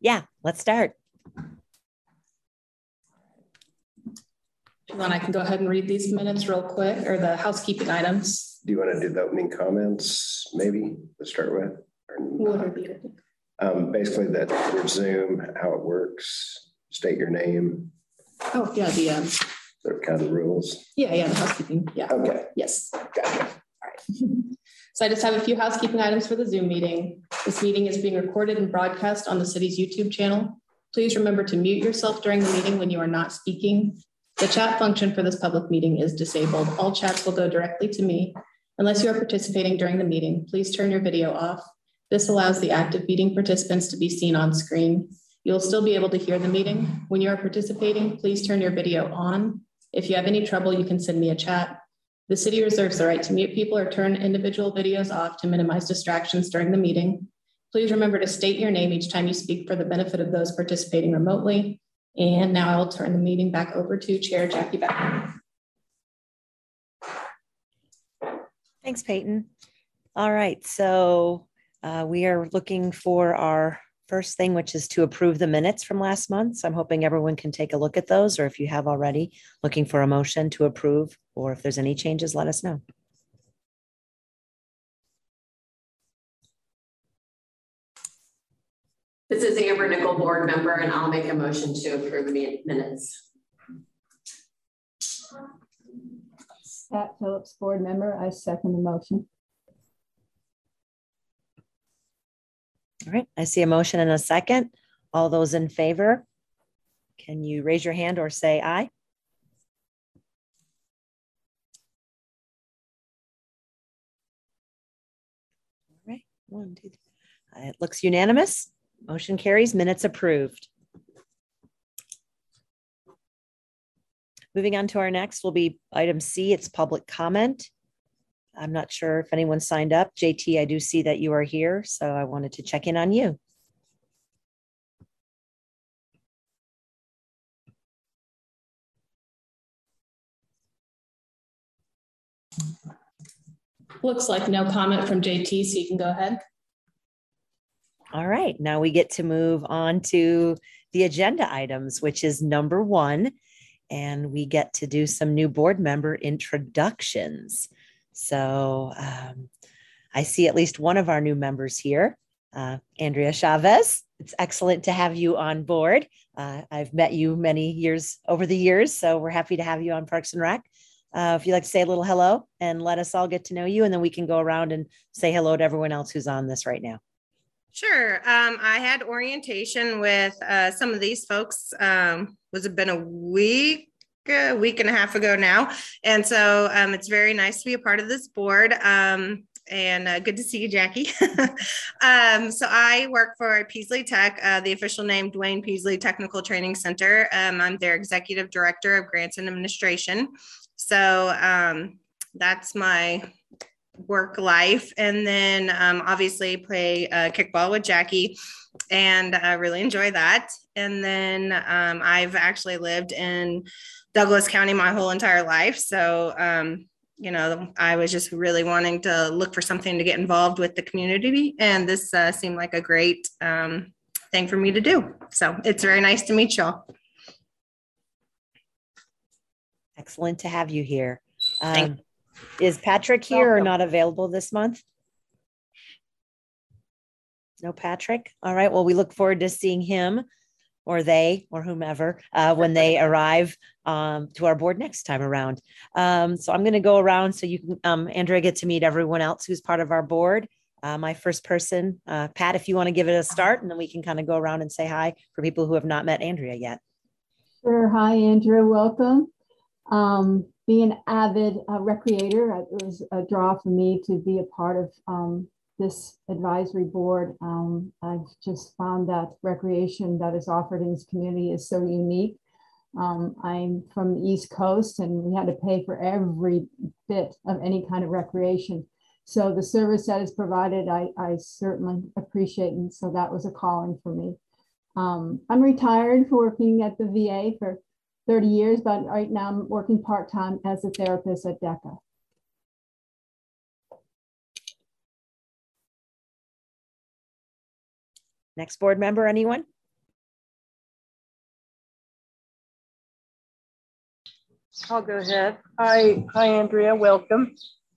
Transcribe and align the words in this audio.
Yeah, 0.00 0.22
let's 0.42 0.60
start. 0.60 0.94
Then 4.96 5.12
I 5.12 5.18
can 5.18 5.30
go 5.30 5.40
ahead 5.40 5.60
and 5.60 5.68
read 5.68 5.86
these 5.86 6.12
minutes 6.12 6.48
real 6.48 6.62
quick 6.62 7.06
or 7.06 7.16
the 7.18 7.36
housekeeping 7.36 7.90
items. 7.90 8.58
Do 8.66 8.72
you 8.72 8.78
want 8.78 8.92
to 8.94 9.00
do 9.00 9.08
the 9.14 9.20
opening 9.20 9.50
comments, 9.50 10.48
maybe, 10.52 10.96
to 11.18 11.26
start 11.26 11.52
with? 11.52 11.78
What 12.18 12.58
would 12.58 12.74
be 12.74 12.82
good? 12.86 13.12
Um, 13.60 13.92
basically 13.92 14.26
that 14.28 14.50
for 14.50 14.88
Zoom, 14.88 15.46
how 15.60 15.74
it 15.74 15.84
works, 15.84 16.70
state 16.90 17.18
your 17.18 17.30
name, 17.30 17.92
Oh, 18.54 18.72
yeah, 18.74 18.88
the, 18.90 19.10
um, 19.10 19.24
the 19.84 20.00
kind 20.04 20.22
of 20.22 20.30
rules. 20.30 20.82
yeah, 20.96 21.14
yeah, 21.14 21.28
the 21.28 21.34
housekeeping. 21.34 21.86
Yeah. 21.94 22.08
Okay, 22.10 22.46
Yes. 22.56 22.90
gotcha. 23.14 23.48
So 25.00 25.06
I 25.06 25.08
just 25.08 25.22
have 25.22 25.32
a 25.32 25.40
few 25.40 25.56
housekeeping 25.56 25.98
items 25.98 26.26
for 26.26 26.36
the 26.36 26.44
Zoom 26.44 26.68
meeting. 26.68 27.22
This 27.46 27.62
meeting 27.62 27.86
is 27.86 27.96
being 27.96 28.16
recorded 28.16 28.58
and 28.58 28.70
broadcast 28.70 29.28
on 29.28 29.38
the 29.38 29.46
city's 29.46 29.80
YouTube 29.80 30.12
channel. 30.12 30.60
Please 30.92 31.16
remember 31.16 31.42
to 31.42 31.56
mute 31.56 31.82
yourself 31.82 32.22
during 32.22 32.40
the 32.40 32.52
meeting 32.52 32.78
when 32.78 32.90
you 32.90 33.00
are 33.00 33.06
not 33.06 33.32
speaking. 33.32 33.96
The 34.36 34.46
chat 34.46 34.78
function 34.78 35.14
for 35.14 35.22
this 35.22 35.36
public 35.36 35.70
meeting 35.70 35.98
is 35.98 36.14
disabled. 36.14 36.68
All 36.78 36.94
chats 36.94 37.24
will 37.24 37.32
go 37.32 37.48
directly 37.48 37.88
to 37.88 38.02
me. 38.02 38.34
Unless 38.76 39.02
you 39.02 39.08
are 39.08 39.14
participating 39.14 39.78
during 39.78 39.96
the 39.96 40.04
meeting, 40.04 40.44
please 40.50 40.76
turn 40.76 40.90
your 40.90 41.00
video 41.00 41.32
off. 41.32 41.62
This 42.10 42.28
allows 42.28 42.60
the 42.60 42.70
active 42.70 43.08
meeting 43.08 43.32
participants 43.32 43.88
to 43.88 43.96
be 43.96 44.10
seen 44.10 44.36
on 44.36 44.52
screen. 44.52 45.08
You'll 45.44 45.60
still 45.60 45.82
be 45.82 45.94
able 45.94 46.10
to 46.10 46.18
hear 46.18 46.38
the 46.38 46.46
meeting. 46.46 47.06
When 47.08 47.22
you 47.22 47.30
are 47.30 47.38
participating, 47.38 48.18
please 48.18 48.46
turn 48.46 48.60
your 48.60 48.72
video 48.72 49.10
on. 49.10 49.62
If 49.94 50.10
you 50.10 50.16
have 50.16 50.26
any 50.26 50.46
trouble, 50.46 50.74
you 50.74 50.84
can 50.84 51.00
send 51.00 51.18
me 51.18 51.30
a 51.30 51.34
chat. 51.34 51.79
The 52.30 52.36
city 52.36 52.62
reserves 52.62 52.98
the 52.98 53.08
right 53.08 53.20
to 53.24 53.32
mute 53.32 53.54
people 53.54 53.76
or 53.76 53.90
turn 53.90 54.14
individual 54.14 54.72
videos 54.72 55.12
off 55.12 55.36
to 55.38 55.48
minimize 55.48 55.88
distractions 55.88 56.48
during 56.48 56.70
the 56.70 56.78
meeting. 56.78 57.26
Please 57.72 57.90
remember 57.90 58.20
to 58.20 58.28
state 58.28 58.60
your 58.60 58.70
name 58.70 58.92
each 58.92 59.10
time 59.10 59.26
you 59.26 59.34
speak 59.34 59.66
for 59.66 59.74
the 59.74 59.84
benefit 59.84 60.20
of 60.20 60.30
those 60.30 60.52
participating 60.52 61.10
remotely. 61.10 61.80
And 62.16 62.52
now 62.52 62.72
I 62.72 62.76
will 62.76 62.86
turn 62.86 63.14
the 63.14 63.18
meeting 63.18 63.50
back 63.50 63.74
over 63.74 63.96
to 63.96 64.18
Chair 64.20 64.46
Jackie 64.46 64.76
Beck. 64.76 65.34
Thanks, 68.84 69.02
Peyton. 69.02 69.46
All 70.14 70.32
right, 70.32 70.64
so 70.64 71.48
uh, 71.82 72.04
we 72.06 72.26
are 72.26 72.48
looking 72.52 72.92
for 72.92 73.34
our 73.34 73.80
first 74.10 74.36
thing, 74.36 74.54
which 74.54 74.74
is 74.74 74.88
to 74.88 75.04
approve 75.04 75.38
the 75.38 75.46
minutes 75.46 75.84
from 75.84 76.00
last 76.00 76.30
month. 76.30 76.56
So 76.56 76.66
I'm 76.66 76.74
hoping 76.74 77.04
everyone 77.04 77.36
can 77.36 77.52
take 77.52 77.72
a 77.72 77.76
look 77.76 77.96
at 77.96 78.08
those, 78.08 78.40
or 78.40 78.44
if 78.44 78.58
you 78.58 78.66
have 78.66 78.88
already, 78.88 79.30
looking 79.62 79.84
for 79.84 80.02
a 80.02 80.06
motion 80.06 80.50
to 80.50 80.64
approve, 80.64 81.16
or 81.36 81.52
if 81.52 81.62
there's 81.62 81.78
any 81.78 81.94
changes, 81.94 82.34
let 82.34 82.48
us 82.48 82.64
know. 82.64 82.82
This 89.30 89.44
is 89.44 89.56
Amber 89.58 89.88
Nickel, 89.88 90.18
board 90.18 90.44
member, 90.44 90.72
and 90.72 90.92
I'll 90.92 91.08
make 91.08 91.30
a 91.30 91.34
motion 91.34 91.72
to 91.72 91.90
approve 91.90 92.26
the 92.26 92.62
minutes. 92.66 93.30
Pat 96.90 97.14
Phillips, 97.20 97.54
board 97.60 97.80
member, 97.80 98.18
I 98.20 98.30
second 98.30 98.72
the 98.72 98.78
motion. 98.80 99.28
All 103.06 103.12
right, 103.14 103.26
I 103.36 103.44
see 103.44 103.62
a 103.62 103.66
motion 103.66 103.98
and 104.00 104.10
a 104.10 104.18
second. 104.18 104.70
All 105.12 105.30
those 105.30 105.54
in 105.54 105.68
favor? 105.68 106.24
Can 107.18 107.42
you 107.42 107.62
raise 107.62 107.84
your 107.84 107.94
hand 107.94 108.18
or 108.18 108.28
say 108.28 108.60
aye? 108.60 108.90
All 116.06 116.12
right, 116.12 116.22
one, 116.48 116.74
two, 116.74 116.90
three. 116.90 117.64
Uh, 117.64 117.68
it 117.68 117.76
looks 117.80 118.02
unanimous. 118.02 118.70
Motion 119.06 119.36
carries, 119.38 119.74
minutes 119.74 120.04
approved. 120.04 120.68
Moving 124.54 124.76
on 124.76 124.88
to 124.88 124.98
our 124.98 125.10
next 125.10 125.42
will 125.42 125.52
be 125.52 125.78
item 125.92 126.20
C, 126.20 126.52
it's 126.52 126.68
public 126.68 127.06
comment. 127.06 127.70
I'm 128.56 128.72
not 128.72 128.92
sure 128.92 129.20
if 129.20 129.32
anyone 129.32 129.60
signed 129.60 129.92
up. 129.92 130.14
JT, 130.16 130.60
I 130.60 130.64
do 130.64 130.80
see 130.80 131.02
that 131.02 131.18
you 131.18 131.32
are 131.32 131.42
here, 131.42 131.82
so 131.84 132.06
I 132.06 132.24
wanted 132.24 132.52
to 132.52 132.62
check 132.62 132.86
in 132.86 132.96
on 132.96 133.12
you. 133.12 133.38
Looks 144.02 144.28
like 144.28 144.48
no 144.48 144.64
comment 144.70 145.06
from 145.06 145.20
JT, 145.20 145.64
so 145.64 145.78
you 145.78 145.86
can 145.86 145.98
go 145.98 146.08
ahead. 146.08 146.38
All 148.12 148.26
right, 148.26 148.58
now 148.58 148.80
we 148.80 148.90
get 148.90 149.10
to 149.10 149.22
move 149.22 149.64
on 149.66 150.00
to 150.00 150.56
the 150.92 151.04
agenda 151.04 151.52
items, 151.52 152.00
which 152.00 152.24
is 152.24 152.42
number 152.42 152.82
one. 152.82 153.32
And 153.90 154.32
we 154.32 154.46
get 154.46 154.72
to 154.74 154.86
do 154.86 155.06
some 155.06 155.34
new 155.34 155.48
board 155.48 155.80
member 155.80 156.14
introductions. 156.14 157.68
So 158.12 158.92
um, 158.96 159.48
I 160.14 160.22
see 160.22 160.48
at 160.48 160.54
least 160.54 160.78
one 160.78 160.96
of 160.96 161.08
our 161.08 161.20
new 161.20 161.34
members 161.34 161.78
here, 161.78 162.16
uh, 162.52 162.78
Andrea 162.98 163.32
Chavez. 163.32 164.02
It's 164.18 164.34
excellent 164.38 164.84
to 164.84 164.92
have 164.92 165.16
you 165.16 165.36
on 165.36 165.62
board. 165.62 166.06
Uh, 166.36 166.62
I've 166.70 166.92
met 166.92 167.12
you 167.12 167.36
many 167.36 167.72
years 167.72 168.18
over 168.28 168.46
the 168.46 168.56
years, 168.56 168.94
so 168.94 169.18
we're 169.18 169.30
happy 169.30 169.56
to 169.56 169.62
have 169.62 169.82
you 169.82 169.92
on 169.92 170.06
Parks 170.06 170.32
and 170.32 170.42
Rec. 170.42 170.62
Uh, 171.12 171.36
if 171.40 171.46
you'd 171.46 171.52
like 171.52 171.64
to 171.64 171.68
say 171.68 171.82
a 171.82 171.86
little 171.86 172.04
hello 172.04 172.46
and 172.60 172.80
let 172.80 172.98
us 172.98 173.14
all 173.14 173.26
get 173.26 173.46
to 173.46 173.54
know 173.54 173.64
you, 173.64 173.84
and 173.84 173.92
then 173.92 174.00
we 174.00 174.10
can 174.10 174.26
go 174.26 174.38
around 174.38 174.72
and 174.72 174.86
say 175.12 175.32
hello 175.32 175.56
to 175.56 175.64
everyone 175.64 175.92
else 175.92 176.10
who's 176.10 176.26
on 176.26 176.46
this 176.46 176.66
right 176.66 176.82
now. 176.82 176.98
Sure. 177.72 178.16
Um, 178.16 178.58
I 178.60 178.78
had 178.78 179.02
orientation 179.02 180.00
with 180.00 180.40
uh, 180.42 180.70
some 180.70 180.92
of 180.92 181.00
these 181.00 181.24
folks. 181.24 181.72
Um, 181.78 182.36
was 182.52 182.66
it 182.66 182.74
been 182.74 182.88
a 182.88 182.96
week, 182.96 183.89
a 184.28 184.52
week 184.54 184.80
and 184.80 184.88
a 184.88 184.92
half 184.92 185.14
ago 185.14 185.36
now? 185.36 185.70
And 186.04 186.26
so 186.26 186.68
um, 186.72 186.94
it's 186.94 187.08
very 187.08 187.34
nice 187.34 187.60
to 187.60 187.64
be 187.64 187.74
a 187.74 187.78
part 187.78 188.00
of 188.00 188.08
this 188.08 188.28
board. 188.28 188.72
Um, 188.82 189.44
and 189.70 190.08
uh, 190.08 190.18
good 190.18 190.36
to 190.36 190.42
see 190.42 190.58
you, 190.60 190.68
Jackie. 190.68 191.08
um, 192.02 192.50
so 192.50 192.66
I 192.68 193.06
work 193.10 193.36
for 193.38 193.64
Peaslee 193.66 194.02
Tech, 194.02 194.38
uh, 194.42 194.60
the 194.60 194.72
official 194.72 195.04
name 195.04 195.30
Dwayne 195.30 195.64
Peaslee 195.64 195.98
Technical 195.98 196.42
Training 196.42 196.74
Center. 196.74 197.28
Um, 197.32 197.60
I'm 197.60 197.76
their 197.76 197.94
executive 197.94 198.50
director 198.50 198.96
of 198.96 199.06
grants 199.06 199.38
and 199.38 199.46
administration. 199.46 200.28
So 200.76 201.34
um, 201.40 202.00
that's 202.34 202.74
my 202.74 203.22
work 204.08 204.38
life. 204.38 204.92
And 204.96 205.26
then 205.26 205.70
um, 205.78 206.02
obviously 206.04 206.56
play 206.56 207.08
uh, 207.08 207.30
kickball 207.30 207.70
with 207.70 207.84
Jackie 207.84 208.36
and 208.90 209.34
I 209.36 209.54
really 209.54 209.82
enjoy 209.82 210.10
that. 210.12 210.50
And 210.76 211.04
then 211.04 211.52
I've 211.52 212.34
actually 212.34 212.76
lived 212.76 213.12
in 213.12 213.64
Douglas 214.14 214.48
County 214.48 214.72
my 214.72 214.92
whole 214.92 215.10
entire 215.10 215.42
life. 215.42 215.76
So, 215.76 216.34
um, 216.36 216.86
you 217.18 217.30
know, 217.30 217.72
I 217.76 217.96
was 217.96 218.10
just 218.10 218.32
really 218.32 218.64
wanting 218.64 219.02
to 219.02 219.28
look 219.28 219.54
for 219.54 219.60
something 219.60 219.98
to 219.98 220.04
get 220.04 220.18
involved 220.18 220.58
with 220.58 220.74
the 220.74 220.82
community. 220.82 221.54
And 221.58 221.88
this 221.88 222.12
uh, 222.14 222.32
seemed 222.32 222.56
like 222.56 222.74
a 222.74 222.80
great 222.80 223.28
um, 223.40 223.92
thing 224.32 224.48
for 224.48 224.56
me 224.56 224.72
to 224.72 224.80
do. 224.80 225.14
So 225.30 225.56
it's 225.64 225.84
very 225.84 226.00
nice 226.00 226.22
to 226.22 226.32
meet 226.32 226.56
y'all. 226.56 226.84
Excellent 229.98 230.40
to 230.40 230.48
have 230.48 230.70
you 230.70 230.82
here. 230.82 231.20
Um, 231.60 231.98
is 232.58 232.78
Patrick 232.78 233.22
here 233.22 233.54
or 233.54 233.60
not 233.60 233.82
available 233.82 234.28
this 234.28 234.50
month? 234.50 234.82
No 237.62 237.72
Patrick? 237.72 238.32
All 238.42 238.54
right. 238.54 238.72
Well, 238.72 238.84
we 238.84 238.94
look 238.94 239.12
forward 239.12 239.40
to 239.40 239.50
seeing 239.50 239.82
him 239.82 240.22
or 240.90 241.04
they 241.04 241.46
or 241.52 241.62
whomever 241.62 242.18
uh, 242.32 242.52
when 242.52 242.74
they 242.74 242.98
arrive 242.98 243.56
um, 243.86 244.28
to 244.34 244.46
our 244.46 244.56
board 244.56 244.76
next 244.76 245.04
time 245.04 245.22
around. 245.22 245.62
Um, 245.94 246.36
so 246.36 246.52
I'm 246.52 246.64
going 246.64 246.72
to 246.72 246.80
go 246.80 246.98
around 246.98 247.32
so 247.32 247.46
you 247.46 247.60
can, 247.60 247.78
um, 247.84 248.08
Andrea, 248.12 248.40
get 248.40 248.56
to 248.56 248.66
meet 248.66 248.82
everyone 248.82 249.20
else 249.20 249.44
who's 249.44 249.60
part 249.60 249.78
of 249.78 249.92
our 249.92 250.02
board. 250.02 250.48
Uh, 250.82 250.98
my 250.98 251.14
first 251.14 251.44
person, 251.44 252.00
uh, 252.08 252.26
Pat, 252.34 252.56
if 252.56 252.66
you 252.66 252.74
want 252.74 252.88
to 252.88 252.92
give 252.92 253.08
it 253.08 253.12
a 253.12 253.22
start, 253.22 253.62
and 253.62 253.70
then 253.70 253.78
we 253.78 253.86
can 253.86 254.02
kind 254.02 254.18
of 254.18 254.26
go 254.26 254.36
around 254.36 254.62
and 254.62 254.72
say 254.72 254.84
hi 254.84 255.14
for 255.32 255.42
people 255.42 255.64
who 255.64 255.74
have 255.74 255.84
not 255.84 256.04
met 256.04 256.22
Andrea 256.22 256.54
yet. 256.54 256.80
Sure. 257.62 257.88
Hi, 257.90 258.14
Andrea. 258.14 258.64
Welcome. 258.64 259.28
Um, 259.92 260.46
being 260.66 260.90
an 260.90 260.98
avid 261.06 261.58
uh, 261.68 261.78
recreator, 261.78 262.62
it 262.62 262.66
was 262.82 263.06
a 263.12 263.22
draw 263.22 263.56
for 263.58 263.68
me 263.68 264.02
to 264.06 264.18
be 264.18 264.40
a 264.40 264.56
part 264.56 264.76
of 264.76 264.92
um, 265.06 265.46
this 265.80 266.18
advisory 266.28 266.84
board. 266.84 267.36
Um, 267.40 267.92
I've 268.02 268.26
just 268.44 268.76
found 268.76 269.08
that 269.08 269.32
recreation 269.42 270.18
that 270.18 270.34
is 270.34 270.46
offered 270.46 270.82
in 270.82 270.92
this 270.92 271.06
community 271.08 271.52
is 271.52 271.68
so 271.68 271.80
unique. 271.80 272.36
Um, 272.98 273.34
I'm 273.42 273.84
from 273.94 274.14
the 274.14 274.28
East 274.28 274.50
Coast 274.50 274.98
and 274.98 275.22
we 275.22 275.34
had 275.34 275.46
to 275.46 275.54
pay 275.66 275.84
for 275.84 275.98
every 276.00 276.66
bit 277.08 277.34
of 277.46 277.60
any 277.64 277.86
kind 277.88 278.04
of 278.04 278.10
recreation. 278.10 278.86
So 279.24 279.54
the 279.54 279.62
service 279.62 280.06
that 280.06 280.20
is 280.20 280.32
provided, 280.32 280.88
I, 280.88 281.08
I 281.16 281.36
certainly 281.38 282.02
appreciate. 282.16 282.72
And 282.72 282.92
so 282.92 283.12
that 283.12 283.32
was 283.32 283.46
a 283.46 283.50
calling 283.50 283.98
for 284.02 284.14
me. 284.14 284.34
Um, 284.96 285.40
I'm 285.48 285.62
retired 285.62 286.28
for 286.28 286.38
working 286.38 286.82
at 286.82 286.98
the 286.98 287.06
VA 287.06 287.56
for 287.58 287.78
30 288.26 288.46
years, 288.46 288.80
but 288.80 289.06
right 289.06 289.30
now 289.30 289.48
I'm 289.48 289.68
working 289.68 290.02
part-time 290.02 290.60
as 290.64 290.84
a 290.84 290.90
therapist 290.90 291.46
at 291.46 291.60
DECA. 291.60 291.96
Next 298.60 298.78
board 298.78 298.98
member, 298.98 299.26
anyone? 299.26 299.64
I'll 304.90 305.00
go 305.00 305.16
ahead. 305.16 305.56
Hi, 305.78 306.22
hi, 306.34 306.46
Andrea. 306.48 306.94
Welcome. 306.94 307.54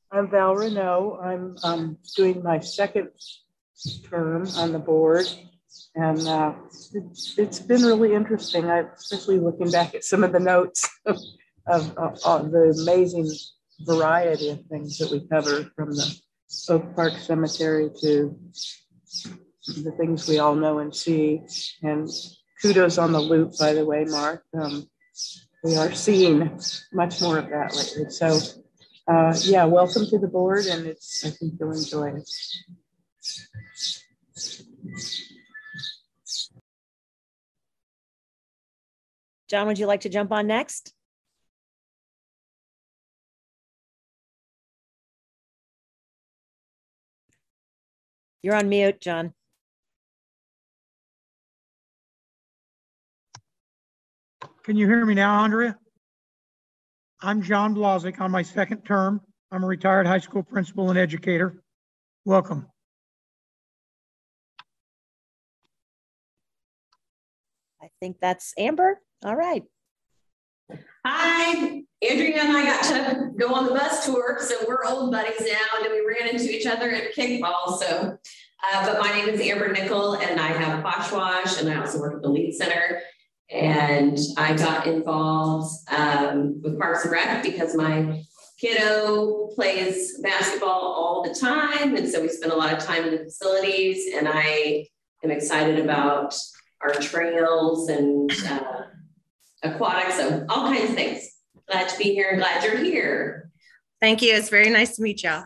I'm 0.09 0.29
Val 0.31 0.55
Renault. 0.55 1.19
I'm 1.21 1.57
um, 1.65 1.97
doing 2.15 2.41
my 2.41 2.61
second 2.61 3.09
term 4.09 4.47
on 4.55 4.71
the 4.71 4.79
board, 4.79 5.25
and 5.95 6.25
uh, 6.29 6.53
it's, 6.93 7.37
it's 7.37 7.59
been 7.59 7.81
really 7.81 8.13
interesting. 8.13 8.63
I, 8.63 8.85
especially 8.95 9.39
looking 9.39 9.69
back 9.69 9.93
at 9.95 10.05
some 10.05 10.23
of 10.23 10.31
the 10.31 10.39
notes 10.39 10.89
of, 11.05 11.17
of, 11.67 12.19
of 12.23 12.51
the 12.51 12.73
amazing 12.83 13.29
variety 13.81 14.51
of 14.51 14.65
things 14.67 14.97
that 14.99 15.11
we 15.11 15.27
cover, 15.27 15.69
from 15.75 15.91
the 15.91 16.17
Oak 16.69 16.95
Park 16.95 17.17
Cemetery 17.17 17.89
to 17.99 18.39
the 19.67 19.91
things 19.97 20.27
we 20.27 20.39
all 20.39 20.55
know 20.55 20.79
and 20.79 20.95
see. 20.95 21.41
And 21.81 22.09
kudos 22.61 22.97
on 22.97 23.11
the 23.11 23.19
loop, 23.19 23.57
by 23.57 23.73
the 23.73 23.85
way, 23.85 24.05
Mark. 24.05 24.43
Um, 24.57 24.87
we 25.63 25.75
are 25.77 25.93
seeing 25.93 26.59
much 26.91 27.21
more 27.21 27.37
of 27.37 27.49
that 27.49 27.75
lately. 27.75 28.09
So, 28.09 28.39
uh, 29.07 29.33
yeah, 29.43 29.65
welcome 29.65 30.05
to 30.07 30.19
the 30.19 30.27
board, 30.27 30.65
and 30.65 30.85
it's 30.87 31.25
I 31.25 31.29
think 31.29 31.53
you'll 31.59 31.71
enjoy 31.71 32.13
it. 32.17 32.29
John, 39.49 39.67
would 39.67 39.77
you 39.77 39.85
like 39.85 40.01
to 40.01 40.09
jump 40.09 40.31
on 40.31 40.47
next? 40.47 40.93
You're 48.41 48.55
on 48.55 48.67
mute, 48.67 48.99
John. 48.99 49.33
Can 54.63 54.77
you 54.77 54.87
hear 54.87 55.05
me 55.05 55.13
now, 55.13 55.41
Andrea? 55.41 55.77
I'm 57.21 57.41
John 57.41 57.75
Blazik 57.75 58.21
on 58.21 58.31
my 58.31 58.41
second 58.41 58.83
term. 58.83 59.19
I'm 59.51 59.61
a 59.61 59.67
retired 59.67 60.07
high 60.07 60.19
school 60.19 60.41
principal 60.41 60.89
and 60.89 60.97
educator. 60.97 61.61
Welcome. 62.23 62.67
I 67.81 67.87
think 67.99 68.17
that's 68.21 68.53
Amber. 68.57 69.01
All 69.25 69.35
right. 69.35 69.63
Hi, 71.05 71.83
Andrea 72.01 72.41
and 72.41 72.55
I 72.55 72.63
got 72.63 72.83
to 72.83 73.31
go 73.37 73.53
on 73.53 73.65
the 73.65 73.71
bus 73.71 74.05
tour, 74.05 74.37
so 74.39 74.55
we're 74.65 74.85
old 74.85 75.11
buddies 75.11 75.41
now, 75.41 75.83
and 75.83 75.91
we 75.91 76.05
ran 76.07 76.29
into 76.29 76.49
each 76.49 76.65
other 76.65 76.89
at 76.89 77.13
kickball. 77.13 77.77
So, 77.77 78.17
uh, 78.73 78.85
but 78.85 79.01
my 79.01 79.11
name 79.11 79.27
is 79.27 79.41
Amber 79.41 79.73
Nickel, 79.73 80.13
and 80.13 80.39
I 80.39 80.47
have 80.47 80.81
Posh 80.81 81.11
Wash, 81.11 81.59
and 81.59 81.69
I 81.69 81.81
also 81.81 81.99
work 81.99 82.15
at 82.15 82.21
the 82.21 82.29
Lead 82.29 82.53
Center. 82.53 83.01
And 83.51 84.17
I 84.37 84.53
got 84.55 84.87
involved 84.87 85.71
um, 85.89 86.61
with 86.61 86.79
Parks 86.79 87.03
and 87.03 87.11
Rec 87.11 87.43
because 87.43 87.75
my 87.75 88.23
kiddo 88.59 89.49
plays 89.55 90.19
basketball 90.19 90.69
all 90.69 91.23
the 91.23 91.33
time. 91.33 91.95
And 91.95 92.09
so 92.09 92.21
we 92.21 92.29
spend 92.29 92.51
a 92.51 92.55
lot 92.55 92.73
of 92.73 92.79
time 92.79 93.03
in 93.05 93.11
the 93.11 93.23
facilities. 93.23 94.13
And 94.15 94.27
I 94.27 94.87
am 95.23 95.31
excited 95.31 95.79
about 95.79 96.35
our 96.81 96.91
trails 96.93 97.89
and 97.89 98.31
uh, 98.47 98.81
aquatics, 99.63 100.17
so 100.17 100.45
all 100.49 100.67
kinds 100.67 100.89
of 100.89 100.95
things. 100.95 101.29
Glad 101.69 101.89
to 101.89 101.97
be 101.97 102.13
here 102.13 102.29
and 102.29 102.39
glad 102.39 102.63
you're 102.63 102.77
here. 102.77 103.49
Thank 104.01 104.21
you. 104.21 104.33
It's 104.33 104.49
very 104.49 104.69
nice 104.69 104.97
to 104.97 105.01
meet 105.01 105.23
y'all. 105.23 105.45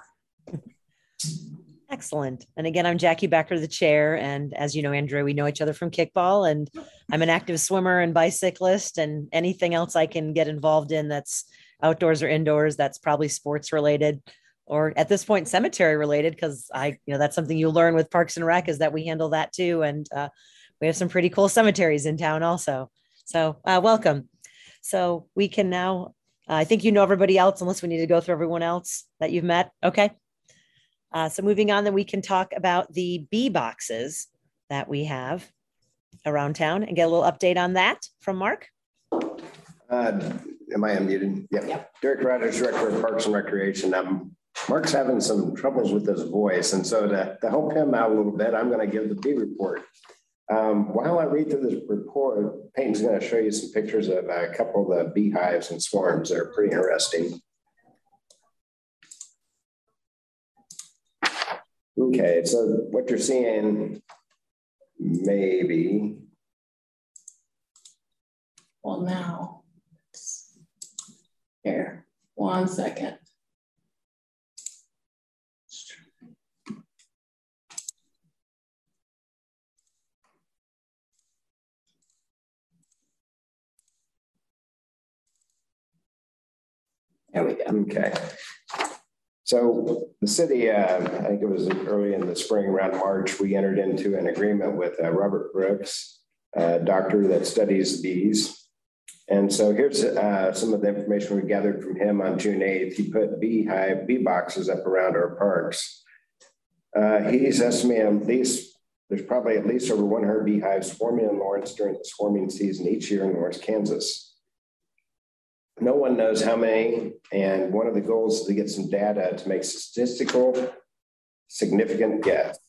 Excellent. 1.97 2.45
And 2.55 2.67
again, 2.67 2.85
I'm 2.85 2.99
Jackie 2.99 3.25
Becker, 3.25 3.59
the 3.59 3.67
chair. 3.67 4.19
And 4.19 4.53
as 4.53 4.75
you 4.75 4.83
know, 4.83 4.91
Andrea, 4.91 5.23
we 5.23 5.33
know 5.33 5.47
each 5.47 5.61
other 5.61 5.73
from 5.73 5.89
kickball, 5.89 6.47
and 6.47 6.69
I'm 7.11 7.23
an 7.23 7.29
active 7.31 7.59
swimmer 7.59 7.99
and 7.99 8.13
bicyclist, 8.13 8.99
and 8.99 9.27
anything 9.31 9.73
else 9.73 9.95
I 9.95 10.05
can 10.05 10.31
get 10.31 10.47
involved 10.47 10.91
in 10.91 11.07
that's 11.07 11.45
outdoors 11.81 12.21
or 12.21 12.29
indoors, 12.29 12.75
that's 12.75 12.99
probably 12.99 13.29
sports 13.29 13.73
related 13.73 14.21
or 14.67 14.93
at 14.95 15.09
this 15.09 15.25
point 15.25 15.47
cemetery 15.47 15.95
related 15.95 16.35
because 16.35 16.69
i 16.73 16.87
you 16.87 17.13
know 17.13 17.17
that's 17.17 17.35
something 17.35 17.57
you 17.57 17.69
learn 17.69 17.95
with 17.95 18.11
parks 18.11 18.35
and 18.35 18.45
rec 18.45 18.67
is 18.67 18.79
that 18.79 18.91
we 18.91 19.05
handle 19.05 19.29
that 19.29 19.53
too 19.53 19.81
and 19.81 20.09
uh, 20.13 20.27
we 20.81 20.87
have 20.87 20.95
some 20.97 21.07
pretty 21.07 21.29
cool 21.29 21.47
cemeteries 21.47 22.05
in 22.05 22.17
town 22.17 22.43
also 22.43 22.91
so 23.23 23.55
uh, 23.63 23.79
welcome 23.81 24.27
so 24.81 25.25
we 25.35 25.47
can 25.47 25.69
now 25.69 26.13
uh, 26.49 26.55
i 26.55 26.65
think 26.65 26.83
you 26.83 26.91
know 26.91 27.01
everybody 27.01 27.37
else 27.37 27.61
unless 27.61 27.81
we 27.81 27.87
need 27.87 27.99
to 27.99 28.07
go 28.07 28.19
through 28.19 28.33
everyone 28.33 28.61
else 28.61 29.05
that 29.21 29.31
you've 29.31 29.45
met 29.45 29.71
okay 29.81 30.11
uh, 31.13 31.29
so 31.29 31.41
moving 31.41 31.71
on, 31.71 31.83
then 31.83 31.93
we 31.93 32.03
can 32.03 32.21
talk 32.21 32.53
about 32.55 32.93
the 32.93 33.25
bee 33.31 33.49
boxes 33.49 34.27
that 34.69 34.87
we 34.87 35.05
have 35.05 35.49
around 36.25 36.55
town 36.55 36.83
and 36.83 36.95
get 36.95 37.03
a 37.03 37.09
little 37.09 37.29
update 37.29 37.57
on 37.57 37.73
that 37.73 38.07
from 38.19 38.37
Mark. 38.37 38.67
Uh, 39.11 40.19
am 40.73 40.83
I 40.83 40.95
unmuted? 40.95 41.47
Yep. 41.51 41.67
yep. 41.67 41.91
Derek 42.01 42.23
Rogers, 42.23 42.57
Director 42.57 42.89
of 42.89 43.01
Parks 43.01 43.25
and 43.25 43.33
Recreation. 43.33 43.93
Um, 43.93 44.35
Mark's 44.67 44.91
having 44.91 45.21
some 45.21 45.55
troubles 45.55 45.93
with 45.93 46.05
his 46.07 46.23
voice. 46.23 46.73
And 46.73 46.85
so 46.85 47.07
to, 47.07 47.37
to 47.41 47.49
help 47.49 47.73
him 47.73 47.93
out 47.93 48.11
a 48.11 48.13
little 48.13 48.35
bit, 48.35 48.53
I'm 48.53 48.69
going 48.69 48.85
to 48.85 48.91
give 48.91 49.07
the 49.07 49.15
bee 49.15 49.33
report. 49.33 49.83
Um, 50.49 50.93
while 50.93 51.19
I 51.19 51.23
read 51.23 51.49
through 51.49 51.69
this 51.69 51.81
report, 51.87 52.73
Peyton's 52.73 53.01
going 53.01 53.19
to 53.19 53.25
show 53.25 53.37
you 53.37 53.51
some 53.51 53.71
pictures 53.71 54.07
of 54.07 54.29
a 54.29 54.53
couple 54.55 54.91
of 54.91 55.07
the 55.07 55.11
beehives 55.13 55.71
and 55.71 55.81
swarms 55.81 56.29
that 56.29 56.39
are 56.39 56.53
pretty 56.53 56.73
interesting. 56.73 57.39
Mm-hmm. 61.97 62.13
Okay, 62.13 62.41
so 62.45 62.85
what 62.91 63.09
you're 63.09 63.19
seeing 63.19 64.01
maybe. 64.99 66.17
Well, 68.83 69.01
now, 69.01 69.63
here, 71.63 72.05
one 72.35 72.67
second. 72.67 73.17
There 87.33 87.45
we 87.45 87.53
go. 87.55 87.63
Okay. 87.65 88.13
So 89.47 90.09
the 90.19 90.27
city, 90.27 90.69
uh, 90.69 90.97
I 90.97 91.23
think 91.23 91.41
it 91.41 91.49
was 91.49 91.69
early 91.69 92.13
in 92.13 92.27
the 92.27 92.35
spring, 92.35 92.65
around 92.65 92.97
March, 92.97 93.39
we 93.39 93.55
entered 93.55 93.79
into 93.79 94.17
an 94.17 94.27
agreement 94.27 94.75
with 94.75 95.01
uh, 95.01 95.09
Robert 95.09 95.53
Brooks, 95.53 96.19
a 96.53 96.79
doctor 96.79 97.25
that 97.29 97.47
studies 97.47 98.01
bees. 98.01 98.67
And 99.29 99.51
so 99.51 99.73
here's 99.73 100.03
uh, 100.03 100.51
some 100.51 100.73
of 100.73 100.81
the 100.81 100.89
information 100.89 101.37
we 101.37 101.47
gathered 101.47 101.81
from 101.81 101.95
him 101.95 102.19
on 102.19 102.37
June 102.37 102.59
8th. 102.59 102.95
He 102.95 103.09
put 103.09 103.39
beehive, 103.39 104.05
bee 104.05 104.17
boxes 104.17 104.67
up 104.67 104.85
around 104.85 105.15
our 105.15 105.37
parks. 105.37 106.03
Uh, 106.93 107.21
he's 107.29 107.61
estimating 107.61 108.19
at 108.19 108.27
least, 108.27 108.77
there's 109.09 109.21
probably 109.21 109.55
at 109.55 109.65
least 109.65 109.89
over 109.89 110.03
100 110.03 110.43
beehives 110.43 110.91
swarming 110.91 111.29
in 111.29 111.39
Lawrence 111.39 111.73
during 111.73 111.93
the 111.93 112.03
swarming 112.03 112.49
season 112.49 112.85
each 112.85 113.09
year 113.09 113.23
in 113.23 113.33
Lawrence, 113.33 113.59
Kansas 113.59 114.26
no 115.87 115.95
one 115.95 116.17
knows 116.17 116.43
how 116.43 116.57
many. 116.57 117.13
And 117.31 117.71
one 117.71 117.87
of 117.87 117.93
the 117.93 118.01
goals 118.01 118.41
is 118.41 118.47
to 118.47 118.53
get 118.53 118.69
some 118.69 118.89
data 118.89 119.33
to 119.37 119.47
make 119.47 119.63
statistical 119.63 120.73
significant 121.47 122.25
guess. 122.25 122.59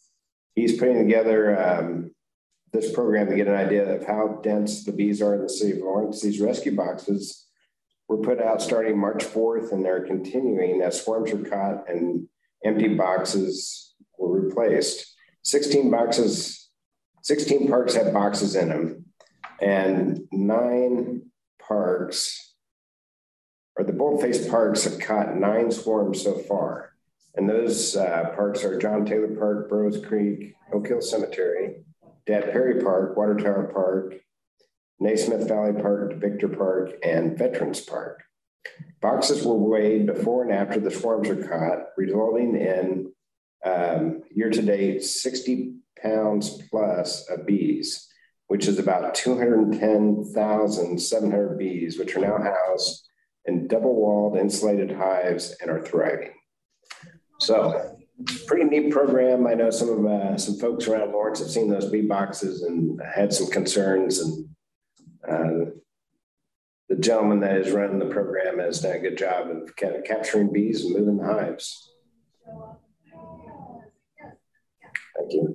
He's 0.54 0.78
putting 0.78 0.98
together 0.98 1.60
um, 1.60 2.14
this 2.72 2.92
program 2.92 3.28
to 3.28 3.34
get 3.34 3.48
an 3.48 3.56
idea 3.56 3.92
of 3.92 4.06
how 4.06 4.38
dense 4.44 4.84
the 4.84 4.92
bees 4.92 5.20
are 5.20 5.34
in 5.34 5.42
the 5.42 5.48
city 5.48 5.72
of 5.72 5.78
Lawrence. 5.78 6.22
These 6.22 6.40
rescue 6.40 6.76
boxes 6.76 7.46
were 8.06 8.18
put 8.18 8.40
out 8.40 8.62
starting 8.62 8.96
March 8.96 9.24
4th 9.24 9.72
and 9.72 9.84
they're 9.84 10.06
continuing 10.06 10.80
as 10.82 11.02
swarms 11.02 11.32
are 11.32 11.42
caught 11.42 11.90
and 11.90 12.28
empty 12.64 12.94
boxes 12.94 13.94
were 14.16 14.42
replaced. 14.42 15.12
16 15.42 15.90
boxes, 15.90 16.70
16 17.22 17.66
parks 17.66 17.96
had 17.96 18.12
boxes 18.12 18.54
in 18.54 18.68
them 18.68 19.06
and 19.60 20.20
nine 20.30 21.22
parks 21.60 22.47
the 23.98 24.48
parks 24.50 24.84
have 24.84 25.00
caught 25.00 25.36
nine 25.36 25.70
swarms 25.70 26.22
so 26.22 26.38
far. 26.38 26.92
And 27.34 27.48
those 27.48 27.96
uh, 27.96 28.30
parks 28.34 28.64
are 28.64 28.78
John 28.78 29.04
Taylor 29.04 29.36
Park, 29.36 29.68
Burroughs 29.68 30.04
Creek, 30.04 30.54
Oak 30.72 30.88
Hill 30.88 31.00
Cemetery, 31.00 31.84
Dad 32.26 32.50
Perry 32.52 32.82
Park, 32.82 33.16
Water 33.16 33.36
Tower 33.36 33.70
Park, 33.72 34.16
Naismith 35.00 35.46
Valley 35.46 35.80
Park, 35.80 36.14
Victor 36.14 36.48
Park, 36.48 36.94
and 37.04 37.38
Veterans 37.38 37.80
Park. 37.80 38.24
Boxes 39.00 39.44
were 39.44 39.56
weighed 39.56 40.06
before 40.06 40.42
and 40.42 40.52
after 40.52 40.80
the 40.80 40.90
swarms 40.90 41.28
are 41.28 41.48
caught, 41.48 41.90
resulting 41.96 42.56
in 42.56 43.12
um, 43.64 44.22
year 44.34 44.50
to 44.50 44.62
date 44.62 45.04
60 45.04 45.74
pounds 46.02 46.60
plus 46.70 47.30
of 47.30 47.46
bees, 47.46 48.08
which 48.48 48.66
is 48.66 48.80
about 48.80 49.14
210,700 49.14 51.58
bees, 51.58 51.96
which 51.98 52.16
are 52.16 52.20
now 52.20 52.38
housed 52.38 53.07
in 53.48 53.66
double 53.66 53.94
walled 53.94 54.36
insulated 54.36 54.92
hives 54.92 55.56
and 55.60 55.70
are 55.70 55.82
thriving. 55.82 56.32
So 57.40 57.96
pretty 58.46 58.64
neat 58.64 58.92
program. 58.92 59.46
I 59.46 59.54
know 59.54 59.70
some 59.70 59.88
of 59.88 60.06
uh, 60.06 60.36
some 60.36 60.58
folks 60.58 60.86
around 60.86 61.12
Lawrence 61.12 61.38
have 61.40 61.50
seen 61.50 61.68
those 61.68 61.90
bee 61.90 62.02
boxes 62.02 62.62
and 62.62 63.00
had 63.02 63.32
some 63.32 63.48
concerns 63.48 64.20
and 64.20 64.48
uh, 65.28 65.70
the 66.88 66.96
gentleman 66.96 67.40
that 67.40 67.56
is 67.56 67.72
running 67.72 67.98
the 67.98 68.06
program 68.06 68.58
has 68.58 68.80
done 68.80 68.96
a 68.96 68.98
good 68.98 69.18
job 69.18 69.48
of 69.50 69.74
kind 69.76 69.94
of 69.94 70.04
capturing 70.04 70.52
bees 70.52 70.84
and 70.84 70.94
moving 70.94 71.18
the 71.18 71.24
hives. 71.24 71.90
Thank 75.16 75.32
you. 75.32 75.54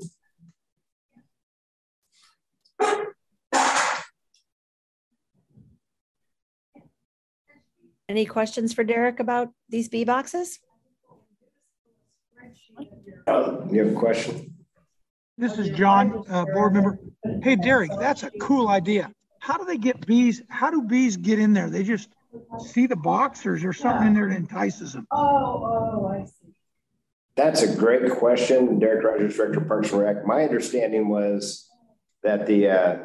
Any 8.10 8.26
questions 8.26 8.74
for 8.74 8.84
Derek 8.84 9.20
about 9.20 9.50
these 9.70 9.88
bee 9.88 10.04
boxes? 10.04 10.60
Um, 13.28 13.70
you 13.72 13.86
have 13.86 13.96
a 13.96 14.00
question? 14.00 14.54
This 15.38 15.58
is 15.58 15.70
John, 15.70 16.24
uh, 16.30 16.46
board 16.46 16.74
member. 16.74 17.00
Hey, 17.42 17.56
Derek, 17.56 17.92
that's 17.98 18.24
a 18.24 18.32
cool 18.42 18.68
idea. 18.68 19.12
How 19.40 19.58
do 19.58 19.66
they 19.66 19.78
get 19.78 20.06
bees? 20.06 20.42
How 20.50 20.70
do 20.70 20.82
bees 20.82 21.18
get 21.18 21.40
in 21.40 21.54
there? 21.54 21.70
They 21.70 21.84
just 21.84 22.10
see 22.66 22.88
the 22.88 22.96
box 22.96 23.46
or 23.46 23.56
is 23.56 23.62
there 23.62 23.74
something 23.74 24.08
in 24.08 24.14
there 24.14 24.30
that 24.30 24.36
entices 24.36 24.94
them? 24.94 25.08
Oh, 25.12 25.18
oh, 25.18 26.08
I 26.08 26.26
see. 26.26 26.54
That's 27.36 27.64
a 27.64 27.76
great 27.76 28.12
question. 28.12 28.80
Derek 28.80 29.04
Rogers, 29.04 29.36
Director 29.36 29.62
of 29.62 29.68
Parks 29.68 29.92
and 29.92 30.02
Rec. 30.02 30.26
My 30.26 30.44
understanding 30.44 31.08
was 31.10 31.68
that 32.22 32.46
the 32.46 32.70
uh, 32.70 32.98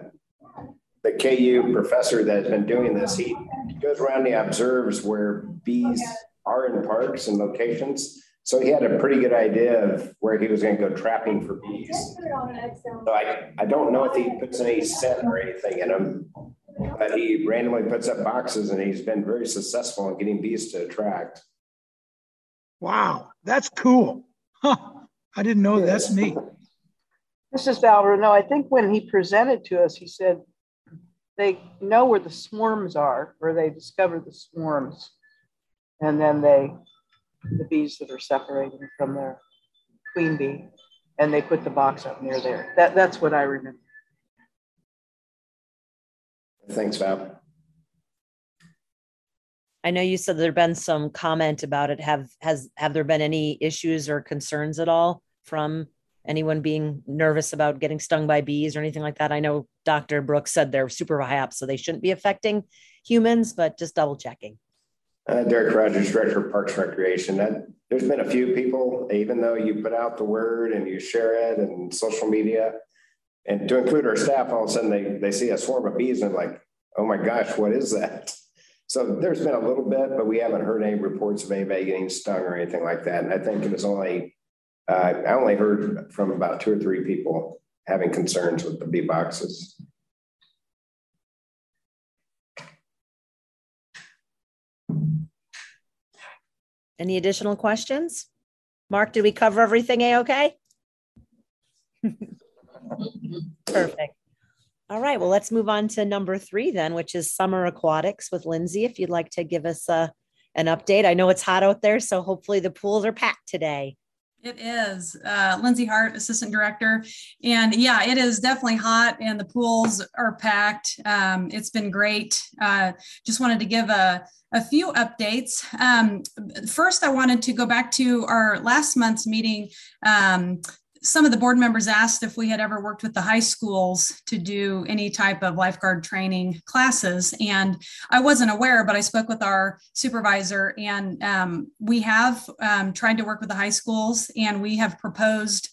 the 1.12 1.18
KU 1.18 1.72
professor 1.72 2.24
that 2.24 2.42
has 2.42 2.48
been 2.48 2.66
doing 2.66 2.94
this, 2.94 3.16
he 3.16 3.34
goes 3.80 4.00
around 4.00 4.18
and 4.18 4.26
he 4.28 4.32
observes 4.32 5.02
where 5.02 5.42
bees 5.64 6.02
are 6.44 6.66
in 6.66 6.86
parks 6.86 7.28
and 7.28 7.38
locations. 7.38 8.22
So 8.42 8.60
he 8.60 8.68
had 8.68 8.82
a 8.82 8.98
pretty 8.98 9.20
good 9.20 9.32
idea 9.32 9.84
of 9.84 10.14
where 10.20 10.38
he 10.38 10.48
was 10.48 10.62
going 10.62 10.78
to 10.78 10.88
go 10.88 10.94
trapping 10.94 11.46
for 11.46 11.54
bees. 11.56 12.16
So 13.04 13.12
I, 13.12 13.52
I 13.58 13.66
don't 13.66 13.92
know 13.92 14.04
if 14.04 14.16
he 14.16 14.38
puts 14.40 14.60
any 14.60 14.84
scent 14.84 15.24
or 15.24 15.38
anything 15.38 15.78
in 15.80 15.88
them, 15.88 16.30
but 16.98 17.14
he 17.14 17.46
randomly 17.46 17.82
puts 17.82 18.08
up 18.08 18.24
boxes 18.24 18.70
and 18.70 18.80
he's 18.80 19.02
been 19.02 19.24
very 19.24 19.46
successful 19.46 20.08
in 20.08 20.18
getting 20.18 20.40
bees 20.40 20.72
to 20.72 20.86
attract. 20.86 21.42
Wow, 22.80 23.30
that's 23.44 23.68
cool. 23.68 24.24
Huh. 24.52 24.76
I 25.36 25.42
didn't 25.42 25.62
know 25.62 25.84
that's 25.84 26.10
neat. 26.10 26.36
This 27.52 27.66
is 27.66 27.78
Val 27.78 28.04
Renault. 28.04 28.32
I 28.32 28.42
think 28.42 28.66
when 28.68 28.92
he 28.92 29.10
presented 29.10 29.64
to 29.66 29.82
us, 29.82 29.94
he 29.94 30.06
said 30.06 30.38
they 31.38 31.60
know 31.80 32.04
where 32.04 32.20
the 32.20 32.30
swarms 32.30 32.96
are, 32.96 33.36
where 33.38 33.54
they 33.54 33.70
discover 33.70 34.18
the 34.18 34.32
swarms. 34.32 35.12
And 36.00 36.20
then 36.20 36.42
they, 36.42 36.72
the 37.56 37.64
bees 37.64 37.96
that 37.98 38.10
are 38.10 38.18
separating 38.18 38.80
from 38.98 39.14
their 39.14 39.38
queen 40.14 40.36
bee, 40.36 40.64
and 41.18 41.32
they 41.32 41.40
put 41.40 41.64
the 41.64 41.70
box 41.70 42.04
up 42.04 42.22
near 42.22 42.40
there. 42.40 42.74
That, 42.76 42.94
that's 42.94 43.20
what 43.20 43.32
I 43.32 43.42
remember. 43.42 43.78
Thanks, 46.70 46.96
Val. 46.98 47.40
I 49.84 49.90
know 49.90 50.02
you 50.02 50.16
said 50.16 50.36
there'd 50.36 50.54
been 50.54 50.74
some 50.74 51.08
comment 51.08 51.62
about 51.62 51.90
it. 51.90 52.00
Have 52.00 52.28
has 52.40 52.68
have 52.76 52.92
there 52.92 53.04
been 53.04 53.22
any 53.22 53.56
issues 53.60 54.10
or 54.10 54.20
concerns 54.20 54.78
at 54.78 54.88
all 54.88 55.22
from 55.44 55.86
anyone 56.28 56.60
being 56.60 57.02
nervous 57.06 57.52
about 57.52 57.80
getting 57.80 57.98
stung 57.98 58.26
by 58.26 58.42
bees 58.42 58.76
or 58.76 58.80
anything 58.80 59.02
like 59.02 59.18
that? 59.18 59.32
I 59.32 59.40
know 59.40 59.66
Dr. 59.84 60.22
Brooks 60.22 60.52
said 60.52 60.70
they're 60.70 60.88
super 60.88 61.20
high 61.20 61.38
up, 61.38 61.52
so 61.52 61.66
they 61.66 61.76
shouldn't 61.76 62.02
be 62.02 62.10
affecting 62.10 62.64
humans, 63.04 63.54
but 63.54 63.78
just 63.78 63.96
double 63.96 64.16
checking. 64.16 64.58
Uh, 65.28 65.44
Derek 65.44 65.74
Rogers, 65.74 66.12
Director 66.12 66.46
of 66.46 66.52
Parks 66.52 66.76
and 66.76 66.88
Recreation. 66.88 67.36
That, 67.38 67.66
there's 67.90 68.06
been 68.06 68.20
a 68.20 68.30
few 68.30 68.54
people, 68.54 69.08
even 69.12 69.40
though 69.40 69.54
you 69.54 69.82
put 69.82 69.92
out 69.92 70.16
the 70.16 70.24
word 70.24 70.72
and 70.72 70.86
you 70.86 71.00
share 71.00 71.52
it 71.52 71.58
and 71.58 71.94
social 71.94 72.28
media, 72.28 72.74
and 73.46 73.68
to 73.68 73.78
include 73.78 74.06
our 74.06 74.16
staff, 74.16 74.52
all 74.52 74.64
of 74.64 74.70
a 74.70 74.72
sudden 74.72 74.90
they, 74.90 75.18
they 75.18 75.32
see 75.32 75.50
a 75.50 75.58
swarm 75.58 75.86
of 75.86 75.96
bees 75.96 76.20
and 76.20 76.34
like, 76.34 76.60
oh 76.96 77.06
my 77.06 77.16
gosh, 77.16 77.56
what 77.56 77.72
is 77.72 77.92
that? 77.92 78.32
So 78.90 79.16
there's 79.20 79.40
been 79.40 79.54
a 79.54 79.60
little 79.60 79.84
bit, 79.84 80.16
but 80.16 80.26
we 80.26 80.38
haven't 80.38 80.64
heard 80.64 80.82
any 80.82 80.98
reports 80.98 81.44
of 81.44 81.52
anybody 81.52 81.84
getting 81.84 82.08
stung 82.08 82.38
or 82.38 82.56
anything 82.56 82.82
like 82.82 83.04
that. 83.04 83.22
And 83.22 83.34
I 83.34 83.36
think 83.36 83.62
it 83.62 83.70
was 83.70 83.84
only, 83.84 84.34
uh, 84.88 84.92
I 85.26 85.32
only 85.32 85.54
heard 85.54 86.12
from 86.12 86.30
about 86.30 86.60
two 86.60 86.72
or 86.72 86.78
three 86.78 87.04
people 87.04 87.60
having 87.86 88.10
concerns 88.12 88.64
with 88.64 88.78
the 88.78 88.86
bee 88.86 89.02
boxes. 89.02 89.74
Any 96.98 97.16
additional 97.16 97.54
questions? 97.54 98.26
Mark, 98.90 99.12
did 99.12 99.22
we 99.22 99.32
cover 99.32 99.60
everything 99.60 100.00
A-okay? 100.00 100.56
Perfect. 103.66 104.14
All 104.90 105.00
right, 105.00 105.20
well, 105.20 105.28
let's 105.28 105.52
move 105.52 105.68
on 105.68 105.88
to 105.88 106.04
number 106.04 106.38
three 106.38 106.70
then, 106.70 106.94
which 106.94 107.14
is 107.14 107.32
summer 107.32 107.66
aquatics 107.66 108.32
with 108.32 108.46
Lindsay. 108.46 108.84
If 108.84 108.98
you'd 108.98 109.10
like 109.10 109.28
to 109.30 109.44
give 109.44 109.66
us 109.66 109.88
a, 109.88 109.92
uh, 109.92 110.08
an 110.54 110.66
update. 110.66 111.04
I 111.04 111.14
know 111.14 111.28
it's 111.28 111.42
hot 111.42 111.62
out 111.62 111.82
there, 111.82 112.00
so 112.00 112.20
hopefully 112.20 112.58
the 112.58 112.70
pools 112.70 113.04
are 113.04 113.12
packed 113.12 113.46
today. 113.46 113.96
It 114.42 114.58
is. 114.60 115.16
Uh, 115.24 115.58
Lindsay 115.62 115.84
Hart, 115.84 116.14
Assistant 116.14 116.52
Director. 116.52 117.04
And 117.42 117.74
yeah, 117.74 118.04
it 118.04 118.18
is 118.18 118.38
definitely 118.38 118.76
hot 118.76 119.16
and 119.20 119.38
the 119.38 119.44
pools 119.44 120.04
are 120.16 120.36
packed. 120.36 121.00
Um, 121.04 121.48
it's 121.50 121.70
been 121.70 121.90
great. 121.90 122.40
Uh, 122.60 122.92
just 123.26 123.40
wanted 123.40 123.58
to 123.58 123.64
give 123.64 123.90
a, 123.90 124.24
a 124.52 124.64
few 124.64 124.92
updates. 124.92 125.64
Um, 125.80 126.22
first, 126.68 127.02
I 127.02 127.08
wanted 127.08 127.42
to 127.42 127.52
go 127.52 127.66
back 127.66 127.90
to 127.92 128.24
our 128.26 128.60
last 128.60 128.96
month's 128.96 129.26
meeting. 129.26 129.70
Um, 130.06 130.60
some 131.02 131.24
of 131.24 131.30
the 131.30 131.36
board 131.36 131.58
members 131.58 131.88
asked 131.88 132.22
if 132.22 132.36
we 132.36 132.48
had 132.48 132.60
ever 132.60 132.80
worked 132.80 133.02
with 133.02 133.14
the 133.14 133.20
high 133.20 133.40
schools 133.40 134.22
to 134.26 134.38
do 134.38 134.84
any 134.88 135.10
type 135.10 135.42
of 135.42 135.56
lifeguard 135.56 136.02
training 136.02 136.60
classes. 136.64 137.34
And 137.40 137.80
I 138.10 138.20
wasn't 138.20 138.50
aware, 138.50 138.84
but 138.84 138.96
I 138.96 139.00
spoke 139.00 139.28
with 139.28 139.42
our 139.42 139.78
supervisor, 139.92 140.74
and 140.78 141.22
um, 141.22 141.70
we 141.78 142.00
have 142.00 142.48
um, 142.60 142.92
tried 142.92 143.18
to 143.18 143.24
work 143.24 143.40
with 143.40 143.48
the 143.48 143.54
high 143.54 143.70
schools, 143.70 144.30
and 144.36 144.62
we 144.62 144.76
have 144.76 144.98
proposed 144.98 145.70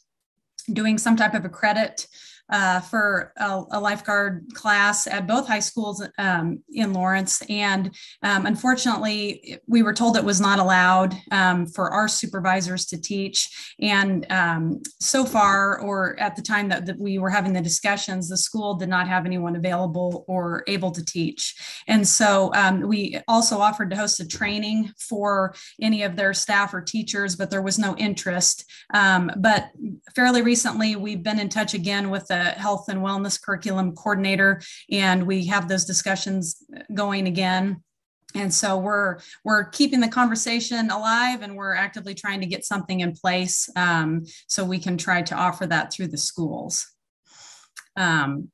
doing 0.71 0.97
some 0.97 1.15
type 1.15 1.33
of 1.33 1.45
a 1.45 1.49
credit 1.49 2.07
uh, 2.49 2.79
for 2.79 3.33
a, 3.37 3.63
a, 3.71 3.79
lifeguard 3.79 4.45
class 4.53 5.07
at 5.07 5.27
both 5.27 5.47
high 5.47 5.59
schools 5.59 6.05
um, 6.19 6.61
in 6.69 6.93
Lawrence. 6.93 7.41
And 7.49 7.95
um, 8.21 8.45
unfortunately, 8.45 9.59
we 9.67 9.81
were 9.81 9.93
told 9.93 10.15
it 10.15 10.23
was 10.23 10.39
not 10.39 10.59
allowed 10.59 11.15
um, 11.31 11.65
for 11.65 11.91
our 11.91 12.07
supervisors 12.07 12.85
to 12.87 13.01
teach. 13.01 13.73
And 13.79 14.25
um, 14.31 14.81
so 14.99 15.25
far, 15.25 15.79
or 15.79 16.19
at 16.19 16.35
the 16.35 16.41
time 16.41 16.69
that, 16.69 16.85
that, 16.85 16.99
we 16.99 17.17
were 17.17 17.29
having 17.29 17.53
the 17.53 17.61
discussions, 17.61 18.29
the 18.29 18.37
school 18.37 18.75
did 18.75 18.89
not 18.89 19.07
have 19.07 19.25
anyone 19.25 19.55
available 19.55 20.23
or 20.27 20.63
able 20.67 20.91
to 20.91 21.03
teach. 21.03 21.55
And 21.87 22.07
so 22.07 22.51
um, 22.53 22.81
we 22.81 23.19
also 23.27 23.57
offered 23.57 23.89
to 23.89 23.95
host 23.95 24.19
a 24.19 24.27
training 24.27 24.91
for 24.97 25.55
any 25.81 26.03
of 26.03 26.15
their 26.15 26.33
staff 26.33 26.73
or 26.73 26.81
teachers, 26.81 27.35
but 27.35 27.49
there 27.49 27.61
was 27.61 27.77
no 27.77 27.95
interest. 27.97 28.65
Um, 28.93 29.31
but 29.37 29.71
fairly 30.15 30.41
recently, 30.41 30.95
we've 30.95 31.23
been 31.23 31.39
in 31.39 31.49
touch 31.49 31.73
again 31.73 32.09
with 32.09 32.27
the 32.27 32.34
health 32.43 32.89
and 32.89 33.01
wellness 33.01 33.41
curriculum 33.41 33.93
coordinator, 33.93 34.61
and 34.91 35.25
we 35.25 35.45
have 35.45 35.67
those 35.67 35.85
discussions 35.85 36.63
going 36.93 37.27
again. 37.27 37.83
And 38.33 38.53
so 38.53 38.77
we're 38.77 39.19
we're 39.43 39.65
keeping 39.65 40.01
the 40.01 40.09
conversation 40.09 40.91
alive, 40.91 41.41
and 41.41 41.55
we're 41.55 41.73
actively 41.73 42.13
trying 42.13 42.41
to 42.41 42.47
get 42.47 42.65
something 42.65 42.99
in 42.99 43.13
place 43.13 43.69
um, 43.75 44.25
so 44.47 44.65
we 44.65 44.79
can 44.79 44.97
try 44.97 45.21
to 45.21 45.35
offer 45.35 45.65
that 45.67 45.93
through 45.93 46.07
the 46.07 46.17
schools. 46.17 46.85
Um, 47.95 48.51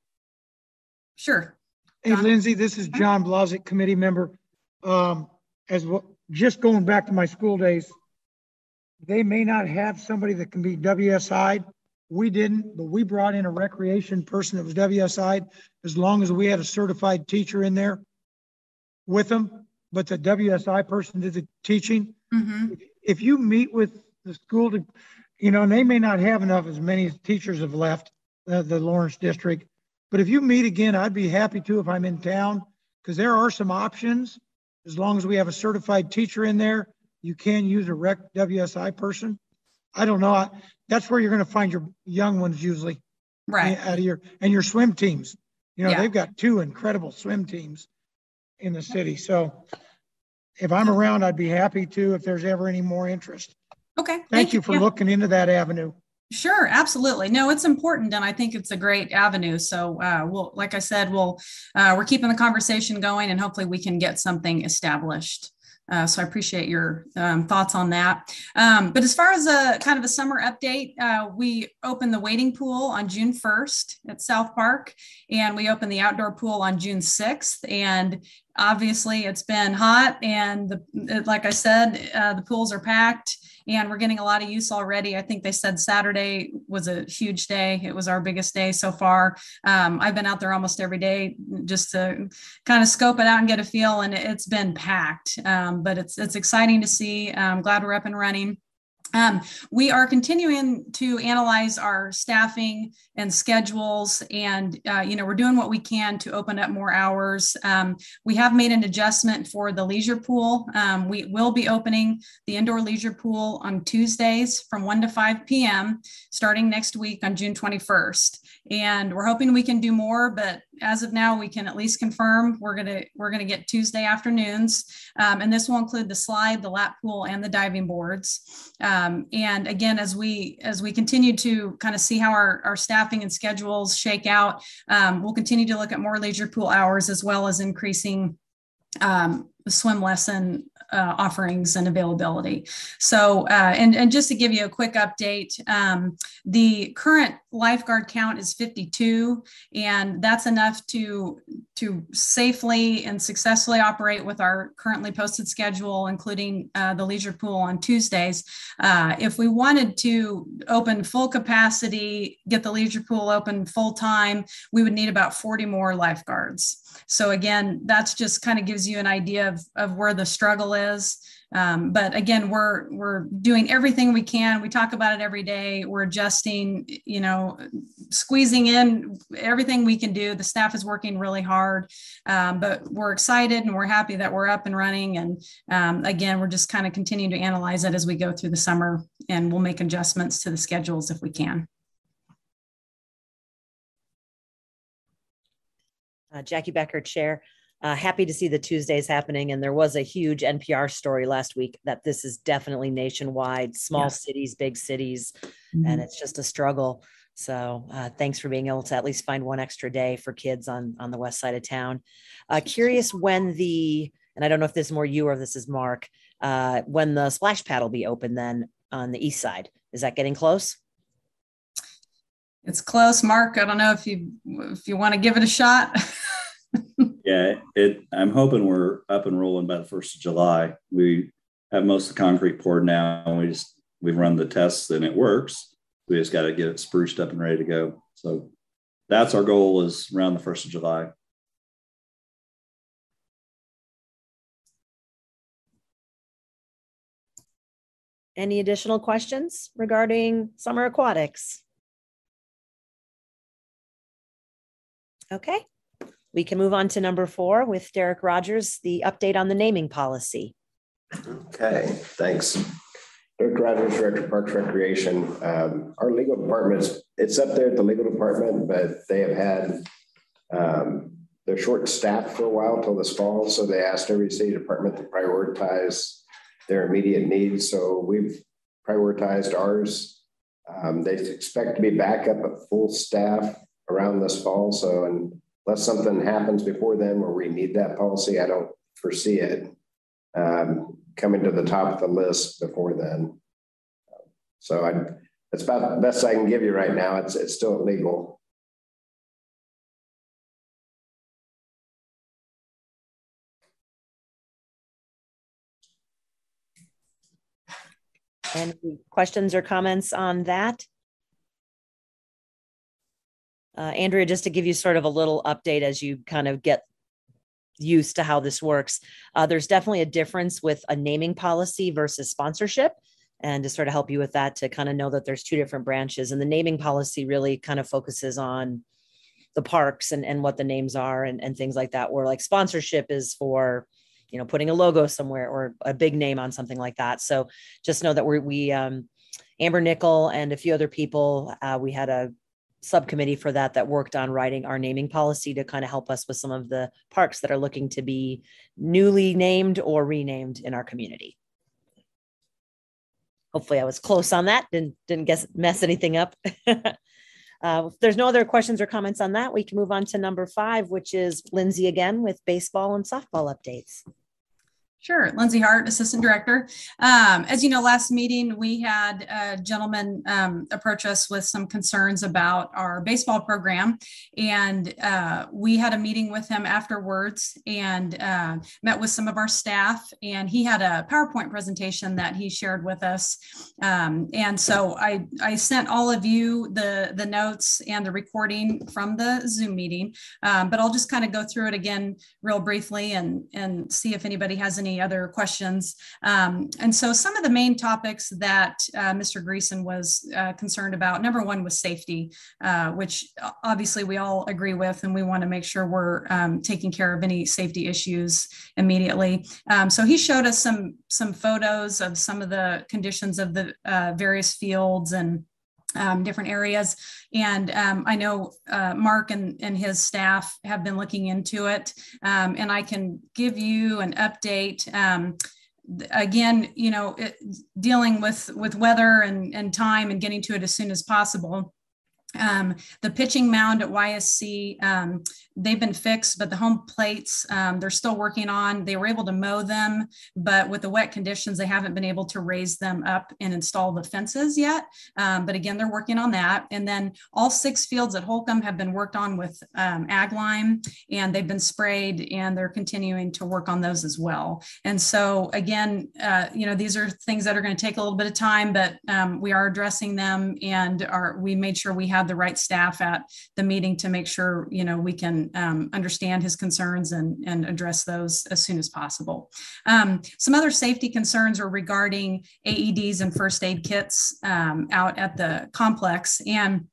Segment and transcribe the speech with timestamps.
[1.16, 1.58] sure.
[2.04, 4.32] Hey, Lindsay, this is John Blazik, committee member.
[4.84, 5.28] Um,
[5.70, 7.92] as well, just going back to my school days,
[9.06, 11.64] they may not have somebody that can be WSI
[12.12, 15.48] we didn't, but we brought in a recreation person that was WSI
[15.86, 18.02] as long as we had a certified teacher in there
[19.08, 19.66] with them.
[19.94, 22.14] But the WSI person did the teaching.
[22.34, 22.74] Mm-hmm.
[23.02, 24.86] If you meet with the school to,
[25.40, 28.12] you know, and they may not have enough as many teachers have left
[28.50, 29.66] uh, the Lawrence district.
[30.12, 32.62] But if you meet again, I'd be happy to if I'm in town
[33.02, 34.38] because there are some options.
[34.86, 36.88] As long as we have a certified teacher in there,
[37.22, 39.40] you can use a rec WSI person.
[39.94, 40.34] I don't know.
[40.34, 40.50] I,
[40.88, 43.00] that's where you're going to find your young ones usually.
[43.48, 43.78] Right.
[43.78, 45.36] Out of your and your swim teams.
[45.76, 46.02] You know, yeah.
[46.02, 47.88] they've got two incredible swim teams
[48.60, 49.16] in the city.
[49.16, 49.66] So
[50.60, 53.56] if I'm around, I'd be happy to if there's ever any more interest.
[54.00, 54.18] Okay.
[54.18, 55.94] Thank, Thank you for looking into that avenue.
[56.32, 57.30] Sure, absolutely.
[57.30, 59.60] No, it's important, and I think it's a great avenue.
[59.60, 61.42] So, uh, we'll, like I said, we'll
[61.76, 65.52] uh, we're keeping the conversation going, and hopefully, we can get something established.
[65.92, 68.34] Uh, so I appreciate your um, thoughts on that.
[68.56, 72.20] Um, but as far as a kind of a summer update, uh, we opened the
[72.20, 74.94] wading pool on June 1st at South Park,
[75.30, 77.70] and we opened the outdoor pool on June 6th.
[77.70, 78.26] And
[78.58, 83.38] obviously, it's been hot, and the, like I said, uh, the pools are packed
[83.76, 85.16] and we're getting a lot of use already.
[85.18, 87.82] I think they said Saturday was a huge day.
[87.84, 89.38] It was our biggest day so far.
[89.64, 91.36] Um, I've been out there almost every day
[91.66, 92.30] just to
[92.66, 95.40] kind of scope it out and get a feel, and it's been packed.
[95.46, 97.32] Um, but it's it's exciting to see.
[97.32, 98.58] I'm glad we're up and running.
[99.14, 99.42] Um,
[99.72, 105.56] we are continuing to analyze our staffing and schedules, and uh, you know we're doing
[105.56, 107.56] what we can to open up more hours.
[107.64, 110.68] Um, we have made an adjustment for the leisure pool.
[110.76, 115.46] Um, we will be opening the indoor leisure pool on Tuesdays from 1 to 5
[115.46, 116.02] p.m.
[116.32, 118.41] starting next week on June 21st
[118.72, 122.00] and we're hoping we can do more but as of now we can at least
[122.00, 124.86] confirm we're going to we're going to get tuesday afternoons.
[125.20, 128.74] Um, and this will include the slide the lap pool and the diving boards.
[128.82, 132.76] Um, and again as we as we continue to kind of see how our, our
[132.76, 137.10] staffing and schedules shake out um, we'll continue to look at more leisure pool hours
[137.10, 138.38] as well as increasing
[139.02, 142.68] um, swim lesson uh, offerings and availability.
[143.00, 148.08] So, uh, and, and just to give you a quick update, um, the current lifeguard
[148.08, 149.44] count is 52,
[149.76, 151.40] and that's enough to,
[151.76, 157.56] to safely and successfully operate with our currently posted schedule, including uh, the leisure pool
[157.56, 158.44] on Tuesdays.
[158.80, 164.46] Uh, if we wanted to open full capacity, get the leisure pool open full time,
[164.72, 166.81] we would need about 40 more lifeguards.
[167.12, 170.74] So again, that's just kind of gives you an idea of, of where the struggle
[170.74, 171.18] is.
[171.54, 174.62] Um, but again, we're we're doing everything we can.
[174.62, 175.84] We talk about it every day.
[175.84, 177.58] We're adjusting, you know,
[178.12, 180.36] squeezing in everything we can do.
[180.36, 181.92] The staff is working really hard,
[182.28, 185.18] um, but we're excited and we're happy that we're up and running.
[185.18, 188.52] And um, again, we're just kind of continuing to analyze it as we go through
[188.52, 191.68] the summer, and we'll make adjustments to the schedules if we can.
[196.34, 197.42] Uh, Jackie Becker, Chair.
[197.84, 199.52] Uh, happy to see the Tuesdays happening.
[199.52, 204.04] And there was a huge NPR story last week that this is definitely nationwide, small
[204.04, 204.24] yes.
[204.24, 205.34] cities, big cities,
[205.76, 205.88] mm-hmm.
[205.88, 207.04] and it's just a struggle.
[207.34, 210.68] So uh, thanks for being able to at least find one extra day for kids
[210.68, 212.02] on on the west side of town.
[212.48, 215.56] Uh, curious when the and I don't know if this is more you or this
[215.56, 216.08] is Mark.
[216.40, 219.70] Uh, when the splash pad will be open then on the east side?
[219.92, 220.78] Is that getting close?
[222.64, 223.58] It's close, Mark.
[223.58, 225.98] I don't know if you if you want to give it a shot.
[227.26, 228.02] yeah, it.
[228.14, 230.76] I'm hoping we're up and rolling by the first of July.
[230.92, 231.32] We
[231.72, 235.04] have most of the concrete poured now, and we just we've run the tests and
[235.04, 235.76] it works.
[236.08, 238.04] We just got to get it spruced up and ready to go.
[238.16, 238.52] So
[239.10, 241.10] that's our goal is around the first of July.
[248.38, 251.64] Any additional questions regarding summer aquatics?
[255.32, 255.66] Okay,
[256.34, 259.88] we can move on to number four with Derek Rogers, the update on the naming
[259.88, 260.54] policy.
[261.28, 262.62] Okay, thanks.
[263.40, 265.24] Derek Rogers, Director of Parks Recreation.
[265.42, 269.84] Um, our legal department, it's up there at the legal department, but they have had,
[270.54, 271.12] um,
[271.46, 273.50] they're short staffed for a while until this fall.
[273.50, 276.22] So they asked every city department to prioritize
[276.68, 277.70] their immediate needs.
[277.70, 278.42] So we've
[278.88, 280.24] prioritized ours.
[280.70, 283.56] Um, they expect to be back up at full staff
[283.92, 284.72] around this fall.
[284.72, 285.06] So
[285.68, 289.72] unless something happens before then where we need that policy, I don't foresee it
[290.36, 293.40] um, coming to the top of the list before then.
[294.60, 294.94] So I,
[295.52, 297.18] that's about the best I can give you right now.
[297.18, 298.40] It's, it's still illegal.
[308.54, 310.86] Any questions or comments on that?
[313.78, 316.62] Uh, Andrea, just to give you sort of a little update as you kind of
[316.62, 316.84] get
[317.80, 319.00] used to how this works,
[319.36, 322.94] uh, there's definitely a difference with a naming policy versus sponsorship.
[323.44, 325.56] And to sort of help you with that, to kind of know that there's two
[325.56, 326.32] different branches.
[326.32, 328.84] And the naming policy really kind of focuses on
[329.56, 332.40] the parks and, and what the names are and, and things like that, where like
[332.40, 333.88] sponsorship is for,
[334.30, 337.20] you know, putting a logo somewhere or a big name on something like that.
[337.20, 337.48] So
[337.84, 339.10] just know that we're, we, um,
[339.60, 342.32] Amber Nickel and a few other people, uh, we had a
[342.82, 346.28] subcommittee for that that worked on writing our naming policy to kind of help us
[346.28, 348.42] with some of the parks that are looking to be
[348.78, 351.38] newly named or renamed in our community.
[353.54, 354.68] hopefully I was close on that.
[354.72, 356.36] Didn't didn't guess mess anything up.
[356.68, 356.94] uh,
[357.64, 360.46] if there's no other questions or comments on that, we can move on to number
[360.46, 364.04] five, which is Lindsay again with baseball and softball updates.
[365.02, 366.70] Sure, Lindsay Hart, Assistant Director.
[367.00, 371.66] Um, as you know, last meeting we had a gentleman um, approach us with some
[371.66, 373.98] concerns about our baseball program,
[374.38, 379.38] and uh, we had a meeting with him afterwards and uh, met with some of
[379.38, 380.08] our staff.
[380.22, 383.40] And he had a PowerPoint presentation that he shared with us.
[383.82, 388.86] Um, and so I I sent all of you the the notes and the recording
[388.94, 392.60] from the Zoom meeting, um, but I'll just kind of go through it again real
[392.60, 395.96] briefly and and see if anybody has any any other questions.
[396.24, 399.44] Um, and so some of the main topics that uh, Mr.
[399.44, 403.26] Greason was uh, concerned about, number one was safety, uh, which
[403.64, 407.16] obviously we all agree with, and we want to make sure we're um, taking care
[407.16, 409.46] of any safety issues immediately.
[409.70, 413.74] Um, so he showed us some, some photos of some of the conditions of the
[413.86, 415.46] uh, various fields and
[415.96, 416.96] um, different areas.
[417.34, 421.94] And um, I know uh, Mark and, and his staff have been looking into it.
[422.24, 424.94] Um, and I can give you an update.
[424.94, 425.38] Um,
[426.12, 427.36] again, you know, it,
[427.80, 431.74] dealing with, with weather and, and time and getting to it as soon as possible.
[432.40, 435.24] Um, the pitching mound at YSC, um,
[435.56, 438.86] they've been fixed, but the home plates, um, they're still working on.
[438.86, 442.26] They were able to mow them, but with the wet conditions, they haven't been able
[442.26, 444.86] to raise them up and install the fences yet.
[445.18, 446.68] Um, but again, they're working on that.
[446.72, 450.82] And then all six fields at Holcom have been worked on with um, ag lime
[451.10, 454.64] and they've been sprayed and they're continuing to work on those as well.
[454.86, 458.02] And so again, uh, you know, these are things that are going to take a
[458.02, 461.94] little bit of time, but um, we are addressing them and are, we made sure
[461.94, 463.24] we have the right staff at
[463.56, 467.66] the meeting to make sure you know we can um, understand his concerns and, and
[467.66, 469.50] address those as soon as possible.
[469.86, 475.38] Um, some other safety concerns are regarding AEDs and first aid kits um, out at
[475.38, 476.42] the complex.
[476.46, 476.88] And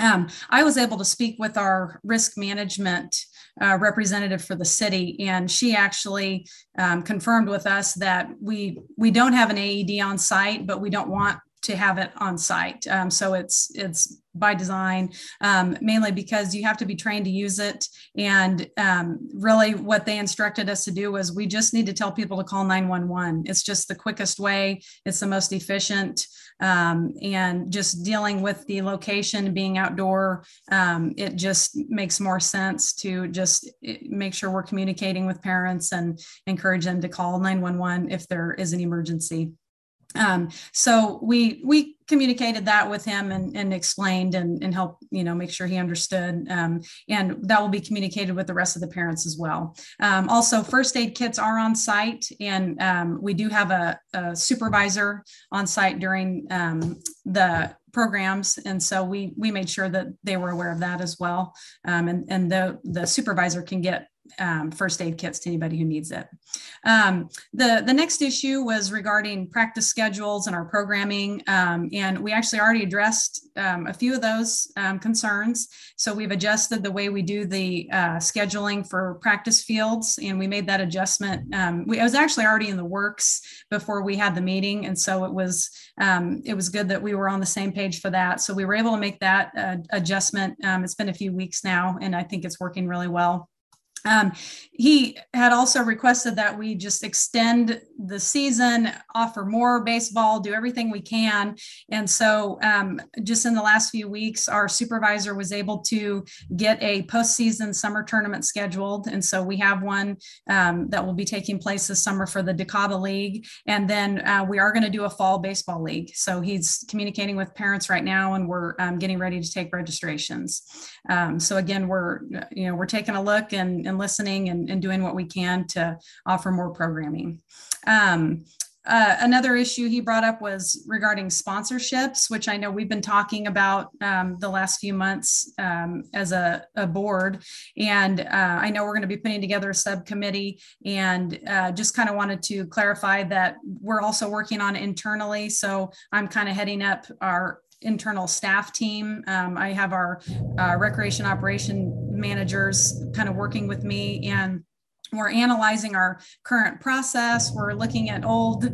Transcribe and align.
um, 0.00 0.28
I 0.50 0.62
was 0.62 0.78
able 0.78 0.98
to 0.98 1.04
speak 1.04 1.36
with 1.38 1.56
our 1.56 2.00
risk 2.02 2.36
management 2.36 3.16
uh, 3.60 3.76
representative 3.78 4.42
for 4.42 4.54
the 4.54 4.64
city, 4.64 5.20
and 5.20 5.50
she 5.50 5.74
actually 5.74 6.46
um, 6.78 7.02
confirmed 7.02 7.48
with 7.48 7.66
us 7.66 7.92
that 7.94 8.30
we 8.40 8.78
we 8.96 9.10
don't 9.10 9.34
have 9.34 9.50
an 9.50 9.58
AED 9.58 10.00
on 10.00 10.16
site, 10.16 10.66
but 10.66 10.80
we 10.80 10.88
don't 10.88 11.10
want 11.10 11.38
to 11.62 11.76
have 11.76 11.98
it 11.98 12.10
on 12.16 12.36
site. 12.36 12.86
Um, 12.88 13.10
so 13.10 13.34
it's 13.34 13.70
it's 13.74 14.18
by 14.34 14.54
design, 14.54 15.12
um, 15.40 15.76
mainly 15.80 16.10
because 16.10 16.54
you 16.54 16.64
have 16.64 16.78
to 16.78 16.86
be 16.86 16.96
trained 16.96 17.24
to 17.26 17.30
use 17.30 17.58
it. 17.58 17.86
And 18.16 18.68
um, 18.76 19.28
really, 19.34 19.74
what 19.74 20.06
they 20.06 20.18
instructed 20.18 20.68
us 20.70 20.84
to 20.84 20.90
do 20.90 21.12
was 21.12 21.34
we 21.34 21.46
just 21.46 21.74
need 21.74 21.86
to 21.86 21.92
tell 21.92 22.12
people 22.12 22.38
to 22.38 22.44
call 22.44 22.64
911. 22.64 23.44
It's 23.46 23.62
just 23.62 23.88
the 23.88 23.94
quickest 23.94 24.38
way, 24.40 24.80
it's 25.04 25.20
the 25.20 25.26
most 25.26 25.52
efficient. 25.52 26.26
Um, 26.60 27.14
and 27.20 27.72
just 27.72 28.04
dealing 28.04 28.40
with 28.40 28.64
the 28.66 28.82
location 28.82 29.52
being 29.52 29.78
outdoor, 29.78 30.44
um, 30.70 31.12
it 31.16 31.34
just 31.34 31.76
makes 31.88 32.20
more 32.20 32.38
sense 32.38 32.92
to 32.94 33.26
just 33.28 33.68
eh, 33.84 33.96
make 34.02 34.32
sure 34.32 34.50
we're 34.50 34.62
communicating 34.62 35.26
with 35.26 35.42
parents 35.42 35.92
and 35.92 36.20
encourage 36.46 36.84
them 36.84 37.00
to 37.00 37.08
call 37.08 37.40
911 37.40 38.12
if 38.12 38.28
there 38.28 38.52
is 38.52 38.72
an 38.72 38.80
emergency. 38.80 39.52
Um, 40.14 40.50
so 40.72 41.18
we 41.22 41.62
we 41.64 41.96
communicated 42.08 42.66
that 42.66 42.90
with 42.90 43.04
him 43.04 43.32
and, 43.32 43.56
and 43.56 43.72
explained 43.72 44.34
and, 44.34 44.62
and 44.62 44.74
helped 44.74 45.04
you 45.10 45.24
know 45.24 45.34
make 45.34 45.50
sure 45.50 45.66
he 45.66 45.78
understood 45.78 46.46
um, 46.50 46.82
and 47.08 47.36
that 47.48 47.60
will 47.60 47.68
be 47.68 47.80
communicated 47.80 48.34
with 48.34 48.46
the 48.46 48.54
rest 48.54 48.76
of 48.76 48.82
the 48.82 48.88
parents 48.88 49.26
as 49.26 49.38
well. 49.38 49.74
Um, 50.00 50.28
also 50.28 50.62
first 50.62 50.96
aid 50.96 51.14
kits 51.14 51.38
are 51.38 51.58
on 51.58 51.74
site 51.74 52.26
and 52.40 52.80
um, 52.82 53.18
we 53.22 53.34
do 53.34 53.48
have 53.48 53.70
a, 53.70 53.98
a, 54.12 54.36
supervisor 54.36 55.24
on 55.52 55.66
site 55.66 56.00
during 56.00 56.46
um, 56.50 57.00
the 57.24 57.74
programs. 57.92 58.58
And 58.58 58.82
so 58.82 59.04
we 59.04 59.32
we 59.36 59.50
made 59.50 59.68
sure 59.68 59.88
that 59.88 60.06
they 60.24 60.36
were 60.36 60.50
aware 60.50 60.72
of 60.72 60.80
that 60.80 61.00
as 61.00 61.18
well. 61.20 61.54
Um, 61.86 62.08
and 62.08 62.24
and 62.28 62.50
the 62.50 62.78
the 62.84 63.06
supervisor 63.06 63.62
can 63.62 63.80
get 63.80 64.08
um, 64.38 64.70
first 64.70 65.00
aid 65.00 65.18
kits 65.18 65.38
to 65.40 65.48
anybody 65.48 65.78
who 65.78 65.84
needs 65.84 66.10
it. 66.10 66.26
Um, 66.84 67.28
the, 67.52 67.82
the 67.86 67.92
next 67.92 68.22
issue 68.22 68.62
was 68.62 68.92
regarding 68.92 69.48
practice 69.48 69.86
schedules 69.86 70.46
and 70.46 70.56
our 70.56 70.64
programming. 70.64 71.42
Um, 71.46 71.88
and 71.92 72.18
we 72.18 72.32
actually 72.32 72.60
already 72.60 72.82
addressed 72.82 73.48
um, 73.56 73.86
a 73.86 73.92
few 73.92 74.14
of 74.14 74.20
those 74.20 74.70
um, 74.76 74.98
concerns. 74.98 75.68
So 75.96 76.12
we've 76.12 76.30
adjusted 76.30 76.82
the 76.82 76.90
way 76.90 77.08
we 77.08 77.22
do 77.22 77.44
the 77.44 77.88
uh, 77.92 78.16
scheduling 78.16 78.88
for 78.88 79.14
practice 79.20 79.62
fields. 79.62 80.18
And 80.22 80.38
we 80.38 80.46
made 80.46 80.66
that 80.66 80.80
adjustment. 80.80 81.54
Um, 81.54 81.84
we, 81.86 82.00
it 82.00 82.02
was 82.02 82.14
actually 82.14 82.46
already 82.46 82.68
in 82.68 82.76
the 82.76 82.84
works 82.84 83.64
before 83.70 84.02
we 84.02 84.16
had 84.16 84.34
the 84.34 84.40
meeting. 84.40 84.86
And 84.86 84.98
so 84.98 85.24
it 85.24 85.32
was, 85.32 85.70
it 85.98 86.54
was 86.54 86.68
good 86.68 86.88
that 86.88 87.02
we 87.02 87.14
were 87.14 87.28
on 87.28 87.40
the 87.40 87.46
same 87.46 87.72
page 87.72 88.00
for 88.00 88.10
that. 88.10 88.40
So 88.40 88.54
we 88.54 88.64
were 88.64 88.74
able 88.74 88.92
to 88.92 88.98
make 88.98 89.20
that 89.20 89.52
uh, 89.56 89.76
adjustment. 89.90 90.56
it's 90.60 90.94
been 90.94 91.08
a 91.08 91.14
few 91.14 91.32
weeks 91.32 91.64
now, 91.64 91.96
and 92.00 92.16
I 92.16 92.22
think 92.22 92.44
it's 92.44 92.58
working 92.58 92.88
really 92.88 93.08
well. 93.08 93.48
Um, 94.04 94.32
he 94.72 95.18
had 95.32 95.52
also 95.52 95.82
requested 95.82 96.36
that 96.36 96.58
we 96.58 96.74
just 96.74 97.04
extend 97.04 97.80
the 98.06 98.18
season, 98.18 98.90
offer 99.14 99.44
more 99.44 99.84
baseball, 99.84 100.40
do 100.40 100.52
everything 100.52 100.90
we 100.90 101.00
can. 101.00 101.56
And 101.90 102.08
so, 102.08 102.58
um, 102.62 103.00
just 103.22 103.46
in 103.46 103.54
the 103.54 103.62
last 103.62 103.90
few 103.90 104.08
weeks, 104.08 104.48
our 104.48 104.68
supervisor 104.68 105.34
was 105.34 105.52
able 105.52 105.78
to 105.78 106.24
get 106.56 106.82
a 106.82 107.02
postseason 107.04 107.74
summer 107.74 108.02
tournament 108.02 108.44
scheduled. 108.44 109.06
And 109.06 109.24
so, 109.24 109.42
we 109.42 109.56
have 109.58 109.82
one 109.82 110.16
um, 110.48 110.88
that 110.90 111.04
will 111.04 111.14
be 111.14 111.24
taking 111.24 111.58
place 111.58 111.86
this 111.86 112.02
summer 112.02 112.26
for 112.26 112.42
the 112.42 112.54
DeKalb 112.54 113.00
League. 113.00 113.46
And 113.66 113.88
then 113.88 114.26
uh, 114.26 114.44
we 114.48 114.58
are 114.58 114.72
going 114.72 114.84
to 114.84 114.90
do 114.90 115.04
a 115.04 115.10
fall 115.10 115.38
baseball 115.38 115.82
league. 115.82 116.10
So, 116.14 116.40
he's 116.40 116.84
communicating 116.88 117.36
with 117.36 117.54
parents 117.54 117.88
right 117.88 118.04
now, 118.04 118.34
and 118.34 118.48
we're 118.48 118.74
um, 118.78 118.98
getting 118.98 119.18
ready 119.18 119.40
to 119.40 119.50
take 119.50 119.72
registrations. 119.72 120.62
Um, 121.08 121.38
so, 121.38 121.56
again, 121.56 121.88
we're 121.88 122.20
you 122.50 122.66
know 122.66 122.74
we're 122.74 122.86
taking 122.86 123.14
a 123.14 123.22
look 123.22 123.52
and 123.52 123.86
and 123.86 123.98
listening 123.98 124.48
and, 124.48 124.68
and 124.70 124.82
doing 124.82 125.02
what 125.02 125.14
we 125.14 125.24
can 125.24 125.66
to 125.68 125.98
offer 126.26 126.50
more 126.50 126.70
programming. 126.70 127.40
Um, 127.92 128.44
uh, 128.84 129.16
another 129.20 129.54
issue 129.54 129.88
he 129.88 130.00
brought 130.00 130.24
up 130.24 130.42
was 130.42 130.84
regarding 130.88 131.28
sponsorships, 131.28 132.28
which 132.28 132.48
I 132.48 132.56
know 132.56 132.68
we've 132.68 132.88
been 132.88 133.00
talking 133.00 133.46
about 133.46 133.90
um, 134.00 134.38
the 134.40 134.48
last 134.48 134.80
few 134.80 134.92
months 134.92 135.52
um, 135.58 136.02
as 136.14 136.32
a, 136.32 136.66
a, 136.74 136.84
board. 136.84 137.44
And 137.76 138.20
uh, 138.20 138.58
I 138.60 138.70
know 138.70 138.82
we're 138.82 138.94
going 138.94 139.02
to 139.02 139.08
be 139.08 139.16
putting 139.16 139.40
together 139.40 139.70
a 139.70 139.74
subcommittee 139.74 140.60
and 140.84 141.38
uh, 141.46 141.70
just 141.70 141.94
kind 141.94 142.08
of 142.08 142.16
wanted 142.16 142.42
to 142.44 142.66
clarify 142.66 143.22
that 143.24 143.56
we're 143.80 144.00
also 144.00 144.28
working 144.28 144.60
on 144.60 144.74
internally. 144.74 145.48
So 145.48 145.92
I'm 146.10 146.26
kind 146.26 146.48
of 146.48 146.56
heading 146.56 146.82
up 146.82 147.06
our 147.20 147.60
internal 147.82 148.26
staff 148.26 148.72
team. 148.72 149.22
Um, 149.28 149.56
I 149.56 149.72
have 149.72 149.92
our 149.92 150.20
uh, 150.58 150.74
recreation 150.76 151.24
operation 151.24 151.92
managers 152.10 153.04
kind 153.14 153.28
of 153.28 153.36
working 153.36 153.68
with 153.68 153.84
me 153.84 154.28
and 154.28 154.64
we're 155.12 155.30
analyzing 155.30 155.94
our 155.94 156.20
current 156.42 156.80
process. 156.80 157.52
We're 157.54 157.74
looking 157.74 158.08
at 158.08 158.24
old 158.24 158.64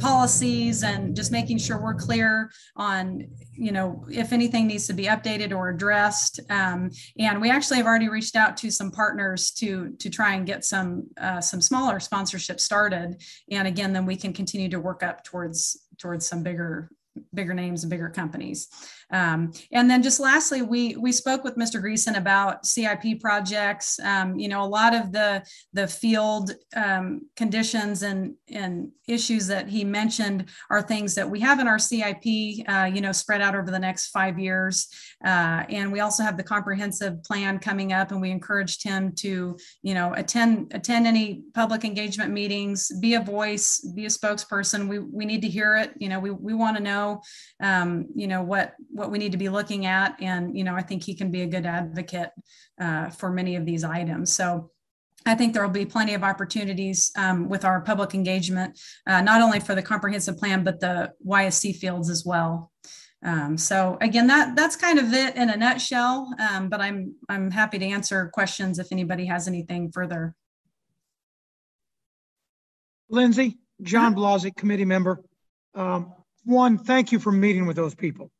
policies 0.00 0.82
and 0.82 1.14
just 1.14 1.30
making 1.30 1.58
sure 1.58 1.80
we're 1.80 1.94
clear 1.94 2.50
on 2.76 3.28
you 3.52 3.70
know 3.70 4.04
if 4.10 4.32
anything 4.32 4.66
needs 4.66 4.88
to 4.88 4.92
be 4.92 5.04
updated 5.04 5.56
or 5.56 5.68
addressed. 5.68 6.40
Um, 6.50 6.90
and 7.18 7.40
we 7.40 7.50
actually 7.50 7.76
have 7.76 7.86
already 7.86 8.08
reached 8.08 8.34
out 8.34 8.56
to 8.58 8.70
some 8.70 8.90
partners 8.90 9.52
to 9.52 9.94
to 10.00 10.10
try 10.10 10.34
and 10.34 10.46
get 10.46 10.64
some 10.64 11.08
uh, 11.16 11.40
some 11.40 11.60
smaller 11.60 12.00
sponsorship 12.00 12.60
started. 12.60 13.22
And 13.50 13.68
again 13.68 13.92
then 13.92 14.04
we 14.04 14.16
can 14.16 14.32
continue 14.32 14.68
to 14.70 14.80
work 14.80 15.02
up 15.02 15.22
towards 15.22 15.80
towards 15.98 16.26
some 16.26 16.42
bigger 16.42 16.90
bigger 17.32 17.54
names 17.54 17.84
and 17.84 17.90
bigger 17.90 18.08
companies. 18.08 18.68
Um, 19.12 19.52
and 19.72 19.88
then 19.90 20.02
just 20.02 20.20
lastly, 20.20 20.62
we 20.62 20.96
we 20.96 21.12
spoke 21.12 21.44
with 21.44 21.56
Mr. 21.56 21.82
Greason 21.82 22.16
about 22.16 22.66
CIP 22.66 23.20
projects. 23.20 23.98
Um, 24.00 24.38
you 24.38 24.48
know, 24.48 24.62
a 24.62 24.66
lot 24.66 24.94
of 24.94 25.12
the 25.12 25.44
the 25.72 25.86
field 25.86 26.52
um, 26.76 27.22
conditions 27.36 28.02
and 28.02 28.34
and 28.48 28.90
issues 29.06 29.46
that 29.46 29.68
he 29.68 29.84
mentioned 29.84 30.46
are 30.70 30.80
things 30.80 31.14
that 31.14 31.28
we 31.28 31.40
have 31.40 31.60
in 31.60 31.68
our 31.68 31.78
CIP. 31.78 32.24
Uh, 32.68 32.90
you 32.92 33.00
know, 33.00 33.12
spread 33.12 33.40
out 33.40 33.54
over 33.54 33.70
the 33.70 33.78
next 33.78 34.08
five 34.08 34.38
years. 34.38 34.88
Uh, 35.24 35.64
and 35.68 35.92
we 35.92 36.00
also 36.00 36.22
have 36.22 36.36
the 36.36 36.42
comprehensive 36.42 37.22
plan 37.22 37.58
coming 37.58 37.92
up, 37.92 38.10
and 38.10 38.20
we 38.20 38.30
encouraged 38.30 38.82
him 38.82 39.12
to 39.12 39.56
you 39.82 39.94
know 39.94 40.12
attend 40.14 40.72
attend 40.74 41.06
any 41.06 41.42
public 41.54 41.84
engagement 41.84 42.32
meetings, 42.32 42.90
be 43.00 43.14
a 43.14 43.20
voice, 43.20 43.80
be 43.94 44.06
a 44.06 44.08
spokesperson. 44.08 44.88
We 44.88 44.98
we 44.98 45.24
need 45.24 45.42
to 45.42 45.48
hear 45.48 45.76
it. 45.76 45.92
You 45.98 46.08
know, 46.08 46.20
we 46.20 46.30
we 46.30 46.54
want 46.54 46.76
to 46.76 46.82
know 46.82 47.22
um, 47.62 48.06
you 48.14 48.26
know 48.26 48.42
what 48.42 48.74
what 48.90 49.03
we 49.10 49.18
need 49.18 49.32
to 49.32 49.38
be 49.38 49.48
looking 49.48 49.86
at. 49.86 50.20
And, 50.20 50.56
you 50.56 50.64
know, 50.64 50.74
I 50.74 50.82
think 50.82 51.02
he 51.02 51.14
can 51.14 51.30
be 51.30 51.42
a 51.42 51.46
good 51.46 51.66
advocate 51.66 52.30
uh, 52.80 53.10
for 53.10 53.30
many 53.30 53.56
of 53.56 53.64
these 53.64 53.84
items. 53.84 54.32
So 54.32 54.70
I 55.26 55.34
think 55.34 55.54
there 55.54 55.62
will 55.62 55.70
be 55.70 55.86
plenty 55.86 56.14
of 56.14 56.22
opportunities 56.22 57.10
um, 57.16 57.48
with 57.48 57.64
our 57.64 57.80
public 57.80 58.14
engagement, 58.14 58.78
uh, 59.06 59.22
not 59.22 59.40
only 59.40 59.60
for 59.60 59.74
the 59.74 59.82
comprehensive 59.82 60.36
plan, 60.36 60.64
but 60.64 60.80
the 60.80 61.12
YSC 61.26 61.76
fields 61.76 62.10
as 62.10 62.24
well. 62.26 62.70
Um, 63.24 63.56
so 63.56 63.96
again, 64.02 64.26
that 64.26 64.54
that's 64.54 64.76
kind 64.76 64.98
of 64.98 65.12
it 65.14 65.34
in 65.34 65.48
a 65.48 65.56
nutshell. 65.56 66.28
Um, 66.38 66.68
but 66.68 66.82
I'm 66.82 67.14
I'm 67.30 67.50
happy 67.50 67.78
to 67.78 67.86
answer 67.86 68.30
questions 68.34 68.78
if 68.78 68.88
anybody 68.92 69.24
has 69.24 69.48
anything 69.48 69.90
further. 69.90 70.34
Lindsay, 73.08 73.58
John 73.80 74.14
Blazik, 74.14 74.56
committee 74.56 74.84
member. 74.84 75.22
Um, 75.74 76.12
one, 76.44 76.76
thank 76.76 77.12
you 77.12 77.18
for 77.18 77.32
meeting 77.32 77.66
with 77.66 77.76
those 77.76 77.94
people. 77.94 78.30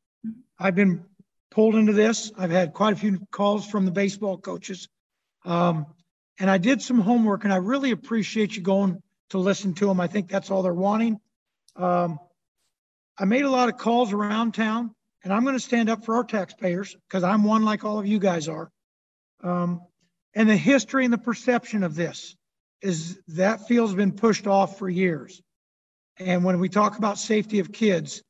I've 0.57 0.75
been 0.75 1.03
pulled 1.51 1.75
into 1.75 1.93
this. 1.93 2.31
I've 2.37 2.51
had 2.51 2.73
quite 2.73 2.93
a 2.93 2.97
few 2.97 3.19
calls 3.31 3.67
from 3.67 3.85
the 3.85 3.91
baseball 3.91 4.37
coaches. 4.37 4.87
Um, 5.43 5.85
and 6.39 6.49
I 6.49 6.57
did 6.57 6.81
some 6.81 6.99
homework 6.99 7.43
and 7.43 7.53
I 7.53 7.57
really 7.57 7.91
appreciate 7.91 8.55
you 8.55 8.61
going 8.61 9.01
to 9.29 9.37
listen 9.37 9.73
to 9.75 9.85
them. 9.85 9.99
I 9.99 10.07
think 10.07 10.29
that's 10.29 10.51
all 10.51 10.63
they're 10.63 10.73
wanting. 10.73 11.19
Um, 11.75 12.19
I 13.17 13.25
made 13.25 13.43
a 13.43 13.49
lot 13.49 13.69
of 13.69 13.77
calls 13.77 14.11
around 14.11 14.53
town 14.53 14.93
and 15.23 15.33
I'm 15.33 15.43
going 15.43 15.55
to 15.55 15.61
stand 15.61 15.89
up 15.89 16.05
for 16.05 16.15
our 16.15 16.23
taxpayers 16.23 16.95
because 17.07 17.23
I'm 17.23 17.43
one 17.43 17.63
like 17.63 17.83
all 17.83 17.99
of 17.99 18.05
you 18.05 18.19
guys 18.19 18.47
are. 18.47 18.69
Um, 19.43 19.81
and 20.33 20.49
the 20.49 20.57
history 20.57 21.05
and 21.05 21.13
the 21.13 21.17
perception 21.17 21.83
of 21.83 21.95
this 21.95 22.35
is 22.81 23.19
that 23.29 23.67
field's 23.67 23.95
been 23.95 24.11
pushed 24.11 24.47
off 24.47 24.77
for 24.77 24.89
years. 24.89 25.41
And 26.17 26.43
when 26.43 26.59
we 26.59 26.69
talk 26.69 26.97
about 26.97 27.17
safety 27.17 27.59
of 27.59 27.71
kids, 27.71 28.21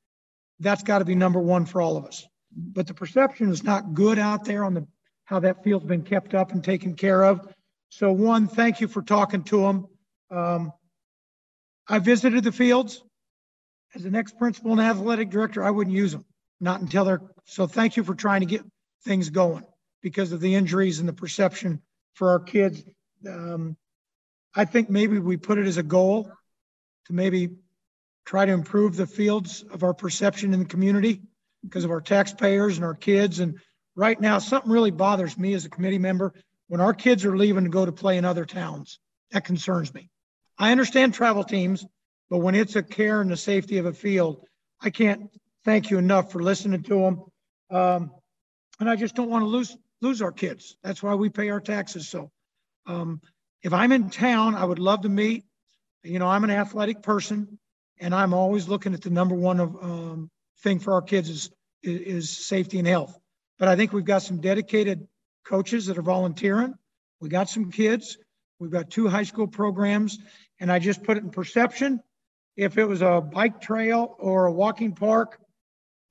that's 0.60 0.84
got 0.84 1.00
to 1.00 1.06
be 1.06 1.16
number 1.16 1.40
one 1.40 1.66
for 1.66 1.82
all 1.82 1.98
of 1.98 2.06
us. 2.06 2.26
But 2.56 2.88
the 2.88 2.94
perception 2.94 3.50
is 3.50 3.64
not 3.64 3.94
good 3.94 4.18
out 4.18 4.46
there 4.46 4.64
on 4.64 4.74
the 4.74 4.88
how 5.26 5.40
that 5.40 5.64
field's 5.64 5.86
been 5.86 6.04
kept 6.04 6.36
up 6.36 6.52
and 6.52 6.64
taken 6.64 6.94
care 6.94 7.24
of. 7.24 7.54
So 7.90 8.12
one, 8.12 8.48
thank 8.48 8.80
you 8.80 8.88
for 8.88 9.02
talking 9.02 9.44
to 9.46 9.62
them. 9.62 9.88
Um, 10.30 10.72
I 11.88 12.00
visited 12.00 12.44
the 12.44 12.52
fields. 12.52 13.04
As 13.96 14.06
an 14.06 14.16
ex-principal 14.16 14.74
and 14.74 14.82
athletic 14.82 15.30
director, 15.30 15.64
I 15.64 15.72
wouldn't 15.72 15.96
use 15.96 16.12
them, 16.12 16.26
not 16.60 16.82
until 16.82 17.06
they're, 17.06 17.22
so 17.46 17.66
thank 17.66 17.96
you 17.96 18.04
for 18.04 18.14
trying 18.14 18.42
to 18.42 18.46
get 18.46 18.62
things 19.06 19.30
going 19.30 19.66
because 20.02 20.32
of 20.32 20.42
the 20.42 20.54
injuries 20.54 21.00
and 21.00 21.08
the 21.08 21.14
perception 21.14 21.82
for 22.14 22.30
our 22.32 22.40
kids. 22.40 22.84
Um, 23.28 23.78
I 24.54 24.66
think 24.66 24.90
maybe 24.90 25.18
we 25.18 25.38
put 25.38 25.58
it 25.58 25.66
as 25.66 25.78
a 25.78 25.84
goal 25.84 26.30
to 27.06 27.14
maybe 27.14 27.52
try 28.26 28.46
to 28.46 28.52
improve 28.52 28.96
the 28.96 29.08
fields 29.08 29.64
of 29.72 29.84
our 29.84 29.94
perception 29.94 30.54
in 30.54 30.60
the 30.60 30.66
community 30.66 31.22
because 31.64 31.86
of 31.86 31.92
our 31.92 32.02
taxpayers 32.02 32.78
and 32.78 32.86
our 32.86 32.96
kids. 32.96 33.40
And 33.40 33.60
right 33.96 34.20
now, 34.20 34.40
something 34.40 34.72
really 34.72 34.92
bothers 34.92 35.38
me 35.38 35.54
as 35.54 35.66
a 35.66 35.70
committee 35.70 36.00
member 36.00 36.34
when 36.68 36.82
our 36.82 36.94
kids 36.94 37.26
are 37.26 37.38
leaving 37.38 37.64
to 37.64 37.70
go 37.70 37.86
to 37.86 37.92
play 37.92 38.18
in 38.18 38.26
other 38.26 38.46
towns. 38.46 39.00
That 39.32 39.46
concerns 39.46 39.94
me. 39.94 40.10
I 40.58 40.72
understand 40.72 41.14
travel 41.14 41.44
teams, 41.44 41.86
but 42.30 42.40
when 42.40 42.56
it's 42.56 42.76
a 42.76 42.84
care 42.84 43.22
and 43.22 43.30
the 43.30 43.38
safety 43.38 43.78
of 43.78 43.86
a 43.86 43.94
field, 43.94 44.46
I 44.82 44.90
can't 44.90 45.30
thank 45.64 45.90
you 45.90 45.98
enough 45.98 46.32
for 46.32 46.42
listening 46.42 46.84
to 46.84 47.00
them. 47.00 47.24
Um, 47.70 48.12
and 48.80 48.90
I 48.90 48.96
just 48.96 49.16
don't 49.16 49.30
want 49.30 49.44
to 49.44 49.48
lose 49.48 49.76
lose 50.02 50.22
our 50.22 50.32
kids. 50.32 50.78
That's 50.84 51.02
why 51.02 51.16
we 51.16 51.30
pay 51.30 51.50
our 51.50 51.62
taxes. 51.62 52.08
So 52.08 52.30
um, 52.86 53.22
if 53.64 53.74
I'm 53.74 53.92
in 53.92 54.10
town, 54.10 54.54
I 54.56 54.64
would 54.64 54.80
love 54.80 55.02
to 55.02 55.10
meet. 55.10 55.46
You 56.04 56.20
know, 56.20 56.28
I'm 56.28 56.44
an 56.44 56.52
athletic 56.52 57.02
person 57.02 57.58
and 58.00 58.14
I'm 58.14 58.34
always 58.34 58.68
looking 58.68 58.94
at 58.94 59.02
the 59.02 59.10
number 59.10 59.36
one 59.36 59.60
of, 59.60 59.76
um, 59.82 60.30
thing 60.60 60.80
for 60.80 60.94
our 60.94 61.02
kids 61.02 61.30
is, 61.30 61.52
is, 61.84 62.02
is 62.02 62.30
safety 62.30 62.80
and 62.80 62.88
health. 62.88 63.18
But 63.58 63.68
I 63.68 63.76
think 63.76 63.94
we've 63.94 64.06
got 64.06 64.22
some 64.22 64.42
dedicated 64.42 65.08
coaches 65.46 65.86
that 65.86 65.98
are 65.98 66.04
volunteering. 66.04 66.74
We 67.22 67.30
got 67.30 67.50
some 67.50 67.72
kids. 67.72 68.18
We've 68.60 68.72
got 68.72 68.90
two 68.90 69.08
high 69.08 69.24
school 69.24 69.48
programs, 69.48 70.20
and 70.60 70.72
I 70.72 70.80
just 70.80 71.04
put 71.04 71.18
it 71.18 71.24
in 71.24 71.30
perception. 71.30 72.02
If 72.56 72.78
it 72.78 72.86
was 72.86 73.02
a 73.02 73.22
bike 73.22 73.62
trail 73.62 74.16
or 74.18 74.46
a 74.46 74.52
walking 74.52 74.94
park, 74.94 75.40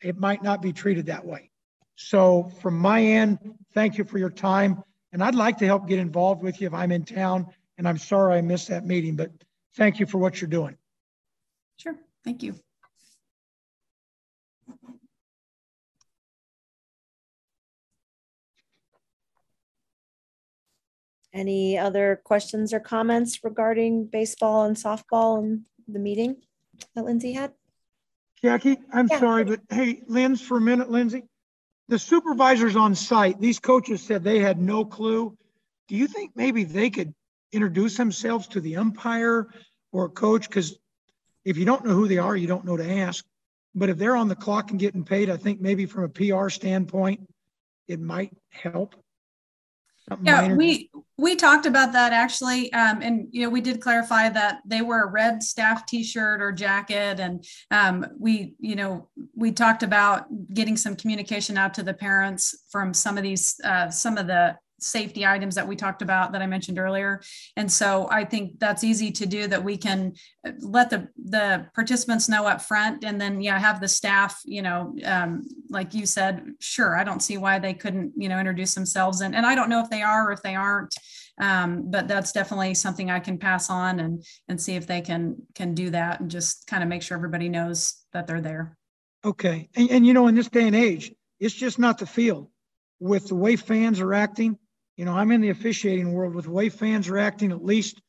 it 0.02 0.18
might 0.18 0.42
not 0.42 0.60
be 0.60 0.72
treated 0.72 1.06
that 1.06 1.24
way. 1.24 1.50
So 1.96 2.50
from 2.60 2.78
my 2.78 3.02
end, 3.02 3.38
thank 3.72 3.98
you 3.98 4.04
for 4.04 4.18
your 4.18 4.30
time. 4.30 4.82
And 5.12 5.22
I'd 5.22 5.34
like 5.34 5.58
to 5.58 5.66
help 5.66 5.88
get 5.88 5.98
involved 5.98 6.42
with 6.42 6.60
you 6.60 6.66
if 6.66 6.74
I'm 6.74 6.92
in 6.92 7.04
town. 7.04 7.46
And 7.78 7.88
I'm 7.88 7.98
sorry 7.98 8.36
I 8.36 8.40
missed 8.40 8.68
that 8.68 8.84
meeting, 8.84 9.16
but 9.16 9.30
thank 9.76 10.00
you 10.00 10.06
for 10.06 10.18
what 10.18 10.40
you're 10.40 10.50
doing. 10.50 10.76
Sure. 11.76 11.96
Thank 12.24 12.42
you. 12.42 12.54
Any 21.32 21.76
other 21.76 22.20
questions 22.24 22.72
or 22.72 22.78
comments 22.78 23.42
regarding 23.42 24.06
baseball 24.06 24.64
and 24.64 24.76
softball 24.76 25.40
and 25.40 25.66
the 25.88 25.98
meeting 25.98 26.36
that 26.94 27.04
Lindsay 27.04 27.32
had? 27.32 27.52
Jackie, 28.40 28.76
I'm 28.92 29.08
Yeah. 29.08 29.18
sorry, 29.18 29.44
but 29.44 29.60
hey, 29.68 30.02
Linz, 30.06 30.40
for 30.40 30.58
a 30.58 30.60
minute, 30.60 30.90
Lindsay. 30.90 31.24
The 31.88 31.98
supervisors 31.98 32.76
on 32.76 32.94
site, 32.94 33.40
these 33.40 33.58
coaches 33.58 34.00
said 34.00 34.22
they 34.22 34.38
had 34.38 34.60
no 34.60 34.84
clue. 34.84 35.36
Do 35.88 35.96
you 35.96 36.06
think 36.06 36.32
maybe 36.36 36.64
they 36.64 36.88
could 36.88 37.12
introduce 37.52 37.96
themselves 37.96 38.46
to 38.48 38.60
the 38.60 38.76
umpire 38.76 39.48
or 39.92 40.06
a 40.06 40.10
coach? 40.10 40.48
Because 40.48 40.78
if 41.44 41.56
you 41.56 41.64
don't 41.64 41.84
know 41.84 41.94
who 41.94 42.08
they 42.08 42.18
are, 42.18 42.36
you 42.36 42.46
don't 42.46 42.64
know 42.64 42.76
to 42.76 42.90
ask. 42.98 43.24
But 43.74 43.88
if 43.88 43.98
they're 43.98 44.16
on 44.16 44.28
the 44.28 44.36
clock 44.36 44.70
and 44.70 44.78
getting 44.78 45.04
paid, 45.04 45.28
I 45.28 45.36
think 45.36 45.60
maybe 45.60 45.86
from 45.86 46.04
a 46.04 46.08
PR 46.08 46.48
standpoint, 46.48 47.28
it 47.88 48.00
might 48.00 48.32
help. 48.50 48.94
Something 50.08 50.26
Yeah, 50.26 50.42
minor. 50.42 50.56
we 50.56 50.90
we 51.16 51.34
talked 51.34 51.64
about 51.64 51.92
that 51.92 52.12
actually, 52.12 52.70
um, 52.72 53.00
and 53.00 53.26
you 53.30 53.42
know 53.42 53.48
we 53.48 53.62
did 53.62 53.80
clarify 53.80 54.28
that 54.28 54.58
they 54.66 54.82
wear 54.82 55.04
a 55.04 55.10
red 55.10 55.42
staff 55.42 55.86
T-shirt 55.86 56.42
or 56.42 56.52
jacket, 56.52 57.20
and 57.20 57.44
um, 57.70 58.06
we 58.18 58.54
you 58.58 58.76
know 58.76 59.08
we 59.34 59.50
talked 59.50 59.82
about 59.82 60.26
getting 60.52 60.76
some 60.76 60.94
communication 60.94 61.56
out 61.56 61.72
to 61.74 61.82
the 61.82 61.94
parents 61.94 62.64
from 62.68 62.92
some 62.92 63.16
of 63.16 63.22
these 63.22 63.58
uh, 63.64 63.88
some 63.88 64.18
of 64.18 64.26
the 64.26 64.56
safety 64.84 65.24
items 65.24 65.54
that 65.54 65.66
we 65.66 65.76
talked 65.76 66.02
about 66.02 66.32
that 66.32 66.42
I 66.42 66.46
mentioned 66.46 66.78
earlier. 66.78 67.22
And 67.56 67.70
so 67.70 68.08
I 68.10 68.24
think 68.24 68.58
that's 68.58 68.84
easy 68.84 69.10
to 69.12 69.26
do 69.26 69.46
that 69.48 69.64
we 69.64 69.76
can 69.76 70.12
uh, 70.46 70.52
let 70.60 70.90
the, 70.90 71.08
the 71.24 71.66
participants 71.74 72.28
know 72.28 72.46
up 72.46 72.60
front 72.60 73.04
and 73.04 73.20
then, 73.20 73.40
yeah, 73.40 73.58
have 73.58 73.80
the 73.80 73.88
staff, 73.88 74.40
you 74.44 74.62
know, 74.62 74.94
um, 75.04 75.42
like 75.70 75.94
you 75.94 76.06
said, 76.06 76.44
sure, 76.60 76.96
I 76.96 77.04
don't 77.04 77.22
see 77.22 77.38
why 77.38 77.58
they 77.58 77.74
couldn't, 77.74 78.12
you 78.16 78.28
know, 78.28 78.38
introduce 78.38 78.74
themselves. 78.74 79.20
And, 79.20 79.34
and 79.34 79.46
I 79.46 79.54
don't 79.54 79.70
know 79.70 79.80
if 79.80 79.90
they 79.90 80.02
are 80.02 80.28
or 80.28 80.32
if 80.32 80.42
they 80.42 80.54
aren't, 80.54 80.94
um, 81.40 81.90
but 81.90 82.06
that's 82.06 82.32
definitely 82.32 82.74
something 82.74 83.10
I 83.10 83.20
can 83.20 83.38
pass 83.38 83.70
on 83.70 84.00
and, 84.00 84.24
and 84.48 84.60
see 84.60 84.76
if 84.76 84.86
they 84.86 85.00
can, 85.00 85.36
can 85.54 85.74
do 85.74 85.90
that 85.90 86.20
and 86.20 86.30
just 86.30 86.66
kind 86.66 86.82
of 86.82 86.88
make 86.88 87.02
sure 87.02 87.16
everybody 87.16 87.48
knows 87.48 88.04
that 88.12 88.26
they're 88.26 88.40
there. 88.40 88.76
Okay. 89.24 89.68
And, 89.74 89.90
and 89.90 90.06
you 90.06 90.12
know, 90.12 90.26
in 90.26 90.34
this 90.34 90.48
day 90.48 90.66
and 90.66 90.76
age, 90.76 91.12
it's 91.40 91.54
just 91.54 91.78
not 91.78 91.98
the 91.98 92.06
field. 92.06 92.50
With 93.00 93.28
the 93.28 93.34
way 93.34 93.56
fans 93.56 94.00
are 94.00 94.14
acting, 94.14 94.56
you 94.96 95.04
know, 95.04 95.12
I'm 95.12 95.32
in 95.32 95.40
the 95.40 95.50
officiating 95.50 96.12
world 96.12 96.34
with 96.34 96.44
the 96.44 96.50
way 96.50 96.68
fans 96.68 97.08
are 97.08 97.18
acting, 97.18 97.50
at 97.50 97.64
least 97.64 98.00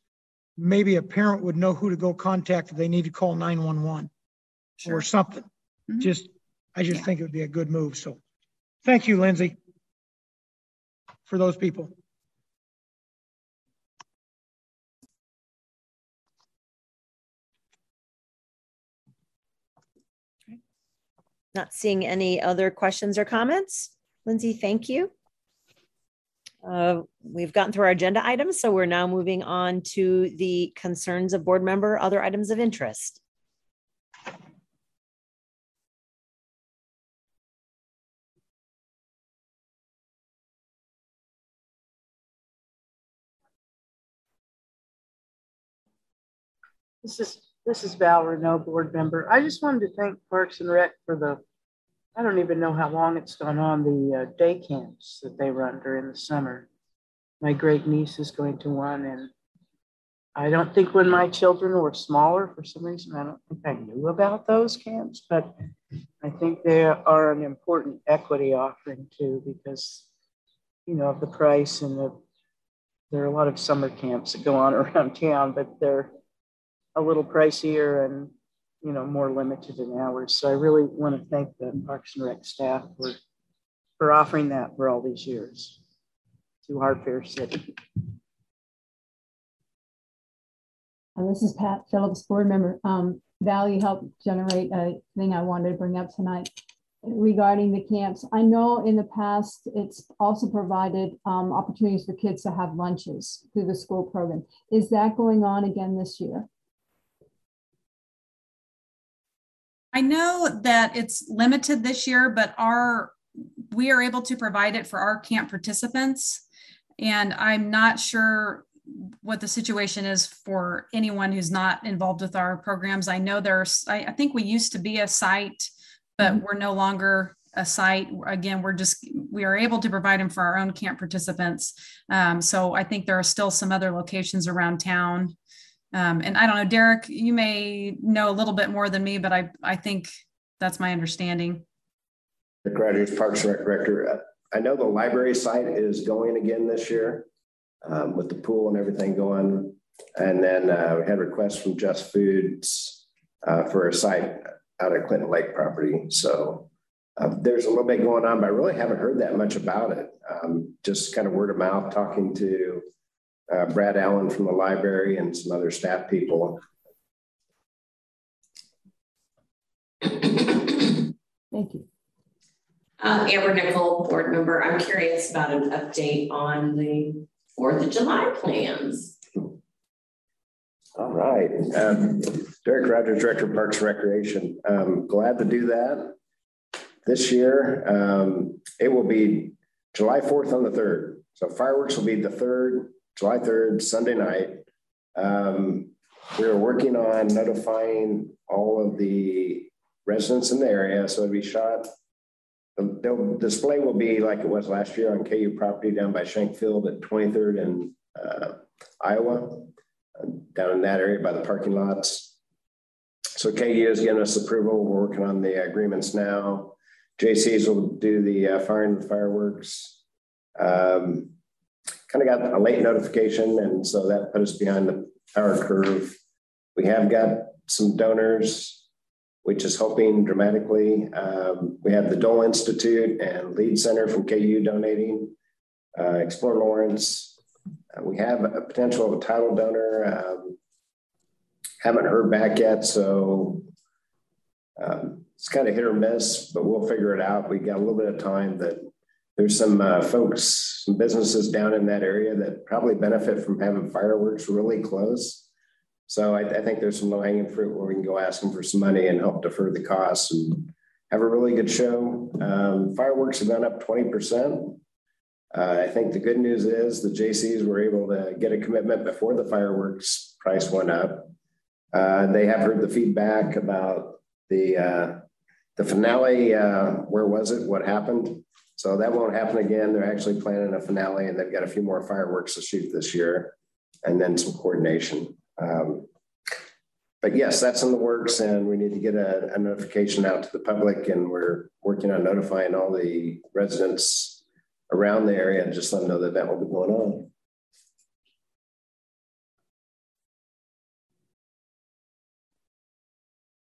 maybe 0.57 0.95
a 0.95 1.01
parent 1.01 1.43
would 1.43 1.55
know 1.55 1.73
who 1.73 1.89
to 1.89 1.97
go 1.97 2.13
contact 2.13 2.71
if 2.71 2.77
they 2.77 2.87
need 2.87 3.05
to 3.05 3.11
call 3.11 3.35
911 3.35 4.09
Sure. 4.77 4.97
or 4.97 5.01
something. 5.01 5.43
Mhm. 5.89 5.99
Just, 5.99 6.29
I 6.75 6.83
just 6.83 6.99
Yeah. 6.99 7.05
think 7.05 7.19
it 7.19 7.23
would 7.23 7.31
be 7.31 7.41
a 7.41 7.47
good 7.47 7.69
move. 7.69 7.97
So 7.97 8.21
thank 8.83 9.07
you, 9.07 9.17
Lindsay, 9.17 9.57
for 11.25 11.37
those 11.37 11.57
people. 11.57 11.97
Not 21.53 21.73
seeing 21.73 22.05
any 22.05 22.41
other 22.41 22.69
questions 22.69 23.17
or 23.17 23.23
comments. 23.25 23.95
Lindsay, 24.25 24.53
thank 24.53 24.89
you. 24.89 25.11
We've 27.23 27.53
gotten 27.53 27.71
through 27.71 27.85
our 27.85 27.91
agenda 27.91 28.25
items, 28.25 28.59
so 28.59 28.71
we're 28.71 28.85
now 28.85 29.05
moving 29.07 29.43
on 29.43 29.81
to 29.93 30.29
the 30.37 30.73
concerns 30.75 31.33
of 31.33 31.45
board 31.45 31.63
member, 31.63 31.99
other 31.99 32.23
items 32.23 32.49
of 32.49 32.59
interest. 32.59 33.21
This 47.03 47.19
is 47.19 47.41
this 47.67 47.83
is 47.83 47.93
Val 47.93 48.23
Renault, 48.23 48.59
board 48.59 48.91
member. 48.91 49.31
I 49.31 49.41
just 49.41 49.61
wanted 49.61 49.81
to 49.81 49.93
thank 49.95 50.17
Parks 50.31 50.59
and 50.59 50.69
Rec 50.69 50.93
for 51.05 51.15
the 51.15 51.37
I 52.17 52.23
don't 52.23 52.39
even 52.39 52.59
know 52.59 52.73
how 52.73 52.89
long 52.89 53.17
it's 53.17 53.35
gone 53.35 53.59
on, 53.59 53.83
the 53.83 54.21
uh, 54.21 54.25
day 54.37 54.59
camps 54.59 55.19
that 55.23 55.37
they 55.37 55.49
run 55.49 55.81
during 55.83 56.07
the 56.07 56.17
summer. 56.17 56.69
My 57.41 57.53
great 57.53 57.85
niece 57.87 58.19
is 58.19 58.31
going 58.31 58.57
to 58.59 58.69
one 58.69 59.05
and 59.05 59.29
I 60.37 60.49
don't 60.49 60.75
think 60.75 60.93
when 60.93 61.09
my 61.09 61.29
children 61.29 61.71
were 61.71 61.93
smaller, 61.93 62.51
for 62.53 62.63
some 62.65 62.85
reason, 62.85 63.15
I 63.15 63.23
don't 63.23 63.39
think 63.47 63.61
I 63.65 63.73
knew 63.73 64.09
about 64.09 64.47
those 64.47 64.75
camps, 64.75 65.25
but 65.29 65.55
I 66.21 66.29
think 66.29 66.61
they 66.63 66.83
are 66.83 67.31
an 67.31 67.41
important 67.41 68.01
equity 68.05 68.53
offering 68.53 69.07
too, 69.17 69.41
because, 69.45 70.03
you 70.85 70.95
know, 70.95 71.05
of 71.05 71.21
the 71.21 71.27
price 71.27 71.81
and 71.81 71.97
the, 71.97 72.11
there 73.11 73.21
are 73.21 73.27
a 73.27 73.31
lot 73.31 73.47
of 73.47 73.57
summer 73.57 73.89
camps 73.89 74.33
that 74.33 74.43
go 74.43 74.57
on 74.57 74.73
around 74.73 75.15
town, 75.15 75.53
but 75.53 75.79
they're 75.79 76.11
a 76.97 77.01
little 77.01 77.23
pricier 77.23 78.03
and 78.03 78.29
you 78.85 78.91
know 78.91 79.03
more 79.03 79.31
limited 79.31 79.79
in 79.79 79.97
hours. 79.97 80.35
So 80.35 80.47
I 80.47 80.51
really 80.51 80.83
want 80.83 81.19
to 81.19 81.29
thank 81.29 81.49
the 81.59 81.71
Parks 81.87 82.15
and 82.15 82.25
Rec 82.25 82.45
staff 82.45 82.85
for 82.97 83.11
for 83.97 84.13
offering 84.13 84.49
that 84.49 84.75
for 84.77 84.87
all 84.87 85.01
these 85.01 85.25
years 85.25 85.81
to 86.67 86.79
our 86.81 86.95
fair 87.03 87.23
city. 87.23 87.73
And 91.15 91.29
this 91.29 91.41
is 91.41 91.53
Pat 91.53 91.85
Phillips, 91.89 92.23
board 92.23 92.47
member. 92.47 92.79
Um, 92.83 93.21
Val, 93.41 93.67
you 93.67 93.79
helped 93.79 94.05
generate 94.23 94.71
a 94.71 94.95
thing 95.17 95.33
I 95.33 95.41
wanted 95.41 95.69
to 95.69 95.75
bring 95.75 95.97
up 95.97 96.13
tonight 96.13 96.49
regarding 97.01 97.71
the 97.71 97.83
camps. 97.83 98.25
I 98.33 98.41
know 98.41 98.85
in 98.85 98.97
the 98.97 99.09
past 99.15 99.67
it's 99.73 100.05
also 100.19 100.47
provided 100.47 101.11
um, 101.25 101.53
opportunities 101.53 102.05
for 102.05 102.13
kids 102.13 102.43
to 102.43 102.51
have 102.51 102.75
lunches 102.75 103.47
through 103.53 103.65
the 103.65 103.75
school 103.75 104.03
program. 104.03 104.43
Is 104.71 104.89
that 104.89 105.17
going 105.17 105.43
on 105.43 105.63
again 105.63 105.97
this 105.97 106.19
year? 106.19 106.47
I 109.95 110.01
know 110.01 110.59
that 110.63 110.95
it's 110.95 111.27
limited 111.29 111.81
this 111.81 112.05
year, 112.05 112.29
but 112.29 112.53
our 112.57 113.11
we 113.73 113.91
are 113.91 114.01
able 114.01 114.21
to 114.21 114.37
provide 114.37 114.75
it 114.75 114.87
for 114.87 114.99
our 114.99 115.19
camp 115.19 115.49
participants. 115.49 116.47
And 116.99 117.33
I'm 117.33 117.69
not 117.69 117.99
sure 117.99 118.65
what 119.21 119.41
the 119.41 119.47
situation 119.47 120.05
is 120.05 120.27
for 120.27 120.87
anyone 120.93 121.31
who's 121.31 121.51
not 121.51 121.85
involved 121.85 122.21
with 122.21 122.35
our 122.35 122.57
programs. 122.57 123.07
I 123.07 123.17
know 123.17 123.41
there's, 123.41 123.83
I, 123.87 124.05
I 124.05 124.11
think 124.11 124.33
we 124.33 124.43
used 124.43 124.71
to 124.73 124.79
be 124.79 124.99
a 124.99 125.07
site, 125.07 125.69
but 126.17 126.33
mm-hmm. 126.33 126.45
we're 126.45 126.57
no 126.57 126.73
longer 126.73 127.35
a 127.55 127.65
site. 127.65 128.09
Again, 128.27 128.61
we're 128.61 128.73
just, 128.73 129.09
we 129.31 129.43
are 129.43 129.57
able 129.57 129.79
to 129.79 129.89
provide 129.89 130.19
them 130.19 130.29
for 130.29 130.43
our 130.43 130.57
own 130.57 130.71
camp 130.71 130.99
participants. 130.99 131.73
Um, 132.09 132.41
so 132.41 132.75
I 132.75 132.83
think 132.83 133.05
there 133.05 133.19
are 133.19 133.23
still 133.23 133.51
some 133.51 133.71
other 133.71 133.91
locations 133.91 134.47
around 134.47 134.79
town 134.79 135.35
um, 135.93 136.21
and 136.21 136.37
I 136.37 136.45
don't 136.45 136.55
know, 136.55 136.65
Derek, 136.65 137.07
you 137.07 137.33
may 137.33 137.97
know 138.01 138.29
a 138.29 138.31
little 138.31 138.53
bit 138.53 138.69
more 138.69 138.89
than 138.89 139.03
me, 139.03 139.17
but 139.17 139.31
I, 139.31 139.49
I 139.63 139.75
think 139.75 140.09
that's 140.59 140.79
my 140.79 140.91
understanding. 140.91 141.65
The 142.63 142.71
graduate 142.71 143.17
Parks 143.17 143.43
Director. 143.43 144.21
I 144.53 144.59
know 144.59 144.75
the 144.75 144.83
library 144.83 145.35
site 145.35 145.67
is 145.67 146.01
going 146.01 146.37
again 146.37 146.67
this 146.67 146.89
year 146.89 147.25
um, 147.87 148.15
with 148.15 148.29
the 148.29 148.35
pool 148.35 148.69
and 148.69 148.77
everything 148.77 149.15
going. 149.15 149.73
And 150.17 150.43
then 150.43 150.69
uh, 150.69 150.97
we 150.99 151.07
had 151.07 151.19
requests 151.19 151.61
from 151.61 151.77
Just 151.77 152.11
Foods 152.11 153.07
uh, 153.47 153.65
for 153.65 153.87
a 153.87 153.93
site 153.93 154.33
out 154.81 154.95
at 154.95 155.07
Clinton 155.07 155.29
Lake 155.29 155.55
property. 155.55 156.05
So 156.09 156.69
uh, 157.17 157.35
there's 157.41 157.65
a 157.65 157.69
little 157.69 157.85
bit 157.85 158.01
going 158.01 158.25
on, 158.25 158.41
but 158.41 158.47
I 158.47 158.49
really 158.49 158.75
haven't 158.75 158.97
heard 158.97 159.21
that 159.21 159.37
much 159.37 159.55
about 159.55 159.91
it. 159.91 160.09
Um, 160.29 160.73
just 160.83 161.15
kind 161.15 161.27
of 161.27 161.33
word 161.33 161.49
of 161.49 161.57
mouth, 161.57 161.93
talking 161.93 162.33
to 162.35 162.81
uh, 163.53 163.65
Brad 163.67 163.97
Allen 163.97 164.29
from 164.29 164.45
the 164.45 164.51
library 164.51 165.17
and 165.17 165.35
some 165.35 165.51
other 165.51 165.71
staff 165.71 166.09
people. 166.09 166.59
Thank 170.01 171.73
you. 171.73 171.85
Uh, 172.99 173.27
Amber 173.31 173.53
Nickel, 173.53 174.07
board 174.09 174.31
member. 174.31 174.63
I'm 174.63 174.79
curious 174.79 175.29
about 175.31 175.51
an 175.51 175.69
update 175.71 176.31
on 176.31 176.75
the 176.75 177.27
4th 177.57 177.85
of 177.85 177.91
July 177.91 178.33
plans. 178.35 179.17
All 180.97 181.11
right. 181.11 181.49
Um, 181.75 182.21
Derek 182.63 182.89
Rogers, 182.89 183.21
Director 183.21 183.45
of 183.45 183.53
Parks 183.53 183.77
and 183.77 183.85
Recreation. 183.85 184.59
Um, 184.67 185.07
glad 185.07 185.37
to 185.39 185.45
do 185.45 185.67
that. 185.67 186.15
This 187.05 187.31
year, 187.31 187.83
um, 187.87 188.59
it 188.79 188.87
will 188.87 189.03
be 189.03 189.51
July 189.93 190.21
4th 190.21 190.53
on 190.53 190.63
the 190.63 190.71
3rd. 190.71 191.17
So 191.33 191.49
fireworks 191.49 191.97
will 191.97 192.05
be 192.05 192.21
the 192.21 192.29
3rd, 192.29 192.87
July 193.17 193.37
3rd, 193.37 193.81
Sunday 193.81 194.13
night. 194.13 194.49
Um, 195.15 195.91
we 196.37 196.45
are 196.45 196.57
working 196.57 196.95
on 196.95 197.27
notifying 197.27 198.29
all 198.49 198.85
of 198.85 198.97
the 198.97 199.63
residents 200.05 200.51
in 200.51 200.59
the 200.59 200.67
area. 200.67 201.07
So 201.07 201.23
it'll 201.23 201.33
be 201.33 201.41
shot. 201.41 201.87
The, 202.77 203.37
display 203.39 203.79
will 203.79 203.93
be 203.93 204.19
like 204.19 204.39
it 204.39 204.49
was 204.49 204.67
last 204.67 204.97
year 204.97 205.13
on 205.13 205.23
KU 205.23 205.55
property 205.57 205.91
down 205.91 206.11
by 206.11 206.23
Shenk 206.23 206.57
Field 206.57 206.87
at 206.87 206.99
23rd 206.99 207.61
and 207.61 207.91
uh, 208.21 208.53
Iowa, 209.01 209.61
uh, 210.19 210.25
down 210.53 210.71
in 210.71 210.81
that 210.81 210.99
area 210.99 211.19
by 211.19 211.31
the 211.31 211.41
parking 211.41 211.73
lots. 211.73 212.37
So 213.23 213.51
KU 213.51 213.89
is 213.89 214.01
giving 214.01 214.21
us 214.21 214.35
approval. 214.35 214.83
We're 214.83 215.07
working 215.07 215.23
on 215.23 215.41
the 215.41 215.63
agreements 215.63 216.13
now. 216.13 216.73
Jaycees 217.19 217.67
will 217.67 217.95
do 217.95 218.21
the 218.21 218.47
uh, 218.47 218.59
firing 218.59 219.01
fireworks. 219.01 220.03
Um, 220.59 221.34
kind 222.15 222.29
of 222.29 222.39
got 222.39 222.53
a 222.53 222.59
late 222.63 222.81
notification, 222.81 223.59
and 223.59 223.85
so 223.85 224.07
that 224.07 224.31
put 224.31 224.41
us 224.41 224.57
behind 224.57 224.87
the 224.87 225.09
power 225.33 225.57
curve. 225.57 226.15
We 226.77 226.85
have 226.85 227.09
got 227.09 227.39
some 227.67 227.97
donors, 227.97 228.87
which 229.43 229.65
is 229.65 229.77
helping 229.77 230.23
dramatically. 230.23 231.09
Um, 231.13 231.77
we 231.83 231.91
have 231.91 232.09
the 232.09 232.15
Dole 232.15 232.43
Institute 232.43 233.19
and 233.21 233.57
Lied 233.57 233.79
Center 233.79 234.07
from 234.07 234.25
KU 234.25 234.63
donating. 234.63 235.35
Uh, 235.97 236.15
Explore 236.15 236.57
Lawrence. 236.57 237.39
Uh, 237.95 238.03
we 238.03 238.17
have 238.17 238.43
a 238.43 238.61
potential 238.61 239.05
of 239.05 239.13
a 239.19 239.25
title 239.25 239.55
donor. 239.55 240.05
Um, 240.05 240.57
haven't 241.81 242.05
heard 242.05 242.31
back 242.31 242.59
yet, 242.59 242.85
so 242.85 243.61
um, 244.81 245.25
it's 245.35 245.49
kind 245.49 245.67
of 245.67 245.75
hit 245.75 245.83
or 245.83 245.93
miss, 245.93 246.51
but 246.51 246.65
we'll 246.65 246.87
figure 246.87 247.13
it 247.13 247.21
out. 247.21 247.49
We 247.49 247.59
got 247.59 247.77
a 247.77 247.79
little 247.79 247.97
bit 247.97 248.13
of 248.13 248.17
time 248.19 248.57
that 248.59 248.79
there's 249.37 249.57
some 249.57 249.81
uh, 249.81 250.01
folks, 250.01 250.83
some 250.85 250.97
businesses 250.97 251.51
down 251.51 251.73
in 251.73 251.85
that 251.87 252.03
area 252.03 252.35
that 252.35 252.65
probably 252.65 252.95
benefit 252.95 253.43
from 253.43 253.59
having 253.59 253.89
fireworks 253.89 254.47
really 254.47 254.81
close. 254.81 255.49
So 256.07 256.35
I, 256.35 256.41
I 256.41 256.61
think 256.61 256.79
there's 256.79 256.99
some 256.99 257.09
low 257.09 257.21
hanging 257.21 257.49
fruit 257.49 257.75
where 257.75 257.87
we 257.87 257.95
can 257.95 258.03
go 258.03 258.17
ask 258.17 258.41
them 258.41 258.53
for 258.53 258.63
some 258.63 258.79
money 258.79 259.07
and 259.07 259.19
help 259.19 259.41
defer 259.41 259.71
the 259.71 259.83
costs 259.83 260.31
and 260.31 260.71
have 261.11 261.21
a 261.21 261.27
really 261.27 261.53
good 261.53 261.69
show. 261.69 262.31
Um, 262.41 262.95
fireworks 262.95 263.39
have 263.39 263.49
gone 263.49 263.65
up 263.65 263.85
20%. 263.85 264.79
Uh, 265.57 265.83
I 265.83 265.87
think 265.87 266.13
the 266.13 266.19
good 266.19 266.37
news 266.37 266.65
is 266.65 267.01
the 267.01 267.09
Jaycees 267.09 267.65
were 267.65 267.81
able 267.81 268.07
to 268.09 268.35
get 268.39 268.51
a 268.51 268.57
commitment 268.57 269.05
before 269.05 269.35
the 269.35 269.45
fireworks 269.45 270.35
price 270.39 270.69
went 270.69 270.91
up. 270.91 271.29
Uh, 271.93 272.27
they 272.27 272.45
have 272.45 272.59
heard 272.59 272.81
the 272.81 272.89
feedback 272.89 273.55
about 273.55 274.15
the 274.49 274.77
uh, 274.77 275.19
the 275.77 275.85
finale. 275.85 276.53
Uh, 276.53 276.91
where 277.07 277.25
was 277.25 277.51
it? 277.51 277.69
What 277.69 277.85
happened? 277.85 278.43
So 278.75 278.97
that 278.97 279.13
won't 279.13 279.33
happen 279.33 279.57
again. 279.57 279.93
They're 279.93 280.11
actually 280.11 280.41
planning 280.41 280.73
a 280.73 280.81
finale 280.81 281.27
and 281.27 281.39
they've 281.39 281.51
got 281.51 281.63
a 281.63 281.67
few 281.67 281.81
more 281.81 282.05
fireworks 282.05 282.55
to 282.55 282.61
shoot 282.61 282.91
this 282.91 283.15
year 283.15 283.53
and 284.03 284.19
then 284.19 284.37
some 284.37 284.53
coordination. 284.53 285.35
Um, 285.57 286.07
but 287.21 287.35
yes, 287.35 287.59
that's 287.59 287.81
in 287.81 287.91
the 287.91 287.97
works 287.97 288.39
and 288.39 288.67
we 288.67 288.77
need 288.77 288.93
to 288.93 288.99
get 288.99 289.15
a, 289.15 289.53
a, 289.55 289.57
notification 289.57 290.25
out 290.25 290.43
to 290.43 290.49
the 290.51 290.59
public 290.59 291.07
and 291.07 291.29
we're 291.29 291.69
working 291.81 292.11
on 292.11 292.23
notifying 292.23 292.75
all 292.75 292.91
the 292.91 293.39
residents 293.55 294.43
around 294.91 295.25
the 295.25 295.35
area 295.35 295.63
and 295.63 295.73
just 295.73 295.91
let 295.91 296.01
them 296.01 296.09
know 296.09 296.19
that 296.19 296.33
that 296.33 296.47
will 296.47 296.63
be 296.63 296.71
going 296.71 296.91
on. 296.91 297.31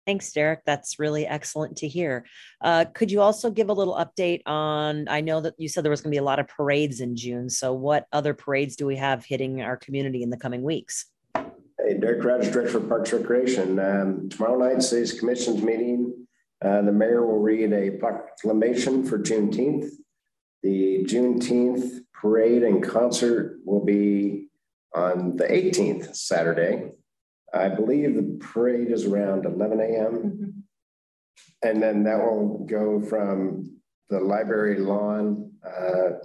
Thanks, 0.08 0.32
Derek. 0.32 0.62
That's 0.66 1.00
really 1.00 1.28
excellent 1.28 1.76
to 1.80 1.88
hear. 1.88 2.26
Uh, 2.62 2.86
could 2.94 3.12
you 3.12 3.20
also 3.20 3.52
give 3.52 3.68
a 3.68 3.74
little 3.74 3.96
update 3.96 4.42
on? 4.46 5.06
I 5.10 5.20
know 5.20 5.42
that 5.42 5.56
you 5.58 5.68
said 5.68 5.84
there 5.84 5.90
was 5.90 6.00
going 6.00 6.12
to 6.12 6.16
be 6.16 6.20
a 6.20 6.24
lot 6.24 6.40
of 6.40 6.48
parades 6.48 7.02
in 7.02 7.18
June. 7.18 7.50
So, 7.50 7.74
what 7.74 8.08
other 8.14 8.34
parades 8.34 8.78
do 8.78 8.86
we 8.86 8.96
have 8.96 9.26
hitting 9.26 9.62
our 9.62 9.76
community 9.76 10.24
in 10.24 10.30
the 10.30 10.38
coming 10.38 10.64
weeks? 10.64 11.08
Hey, 11.36 11.98
Derek 12.00 12.24
Rogers, 12.24 12.54
Director 12.54 12.78
of 12.78 12.88
Parks 12.88 13.12
Recreation. 13.12 13.80
Um, 13.80 14.30
tomorrow 14.30 14.58
night, 14.58 14.82
City's 14.82 15.20
Commission's 15.20 15.62
meeting. 15.62 16.26
Uh, 16.64 16.84
the 16.84 16.94
mayor 16.94 17.26
will 17.26 17.40
read 17.40 17.74
a 17.74 17.92
proclamation 17.92 19.04
for 19.04 19.20
Juneteenth. 19.20 19.90
The 20.64 21.04
Juneteenth 21.04 22.00
parade 22.14 22.64
and 22.64 22.82
concert 22.82 23.60
will 23.66 23.84
be 23.84 24.48
on 24.96 25.36
the 25.36 25.44
18th, 25.44 26.16
Saturday. 26.16 26.92
I 27.54 27.70
believe 27.70 28.16
the 28.16 28.38
parade 28.40 28.92
is 28.92 29.06
around 29.06 29.46
11 29.46 29.80
a.m. 29.80 30.14
Mm-hmm. 30.14 30.50
And 31.64 31.82
then 31.82 32.04
that 32.04 32.20
will 32.20 32.66
go 32.66 33.02
from 33.02 33.80
the 34.10 34.20
library 34.20 34.80
lawn 34.80 35.52
uh, 35.66 36.20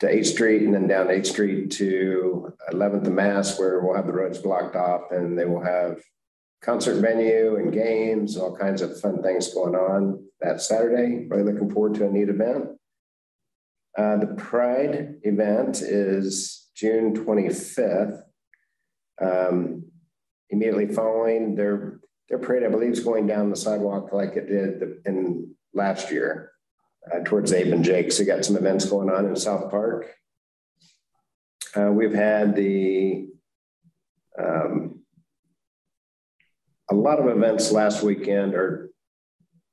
to 0.00 0.06
8th 0.06 0.26
Street 0.26 0.62
and 0.62 0.74
then 0.74 0.86
down 0.86 1.08
8th 1.08 1.26
Street 1.26 1.70
to 1.72 2.52
11th 2.72 3.06
and 3.06 3.16
Mass, 3.16 3.58
where 3.58 3.80
we'll 3.80 3.96
have 3.96 4.06
the 4.06 4.12
roads 4.12 4.38
blocked 4.38 4.76
off 4.76 5.10
and 5.10 5.38
they 5.38 5.44
will 5.44 5.62
have 5.62 5.98
concert 6.62 7.00
venue 7.00 7.56
and 7.56 7.72
games, 7.72 8.34
and 8.34 8.44
all 8.44 8.56
kinds 8.56 8.82
of 8.82 8.98
fun 9.00 9.22
things 9.22 9.52
going 9.52 9.74
on 9.74 10.24
that 10.40 10.60
Saturday. 10.60 11.26
Really 11.28 11.52
looking 11.52 11.70
forward 11.70 11.94
to 11.94 12.06
a 12.06 12.10
neat 12.10 12.28
event. 12.28 12.70
Uh, 13.96 14.16
the 14.16 14.34
Pride 14.36 15.16
event 15.22 15.80
is 15.80 16.68
June 16.74 17.14
25th. 17.14 18.20
Um, 19.22 19.85
immediately 20.50 20.86
following 20.86 21.54
their 21.54 22.00
their 22.28 22.38
parade, 22.38 22.64
I 22.64 22.68
believe, 22.68 22.92
is 22.92 23.00
going 23.00 23.26
down 23.26 23.50
the 23.50 23.56
sidewalk 23.56 24.12
like 24.12 24.34
it 24.34 24.48
did 24.48 24.82
in 25.04 25.54
last 25.74 26.10
year 26.10 26.50
uh, 27.12 27.20
towards 27.24 27.52
Abe 27.52 27.72
and 27.72 27.84
Jake's. 27.84 28.16
So 28.16 28.22
we 28.22 28.26
got 28.26 28.44
some 28.44 28.56
events 28.56 28.84
going 28.84 29.10
on 29.10 29.26
in 29.26 29.36
South 29.36 29.70
Park. 29.70 30.12
Uh, 31.76 31.92
we've 31.92 32.14
had 32.14 32.56
the 32.56 33.28
um, 34.38 35.00
a 36.90 36.94
lot 36.94 37.18
of 37.18 37.28
events 37.28 37.70
last 37.70 38.02
weekend 38.02 38.54
or 38.54 38.90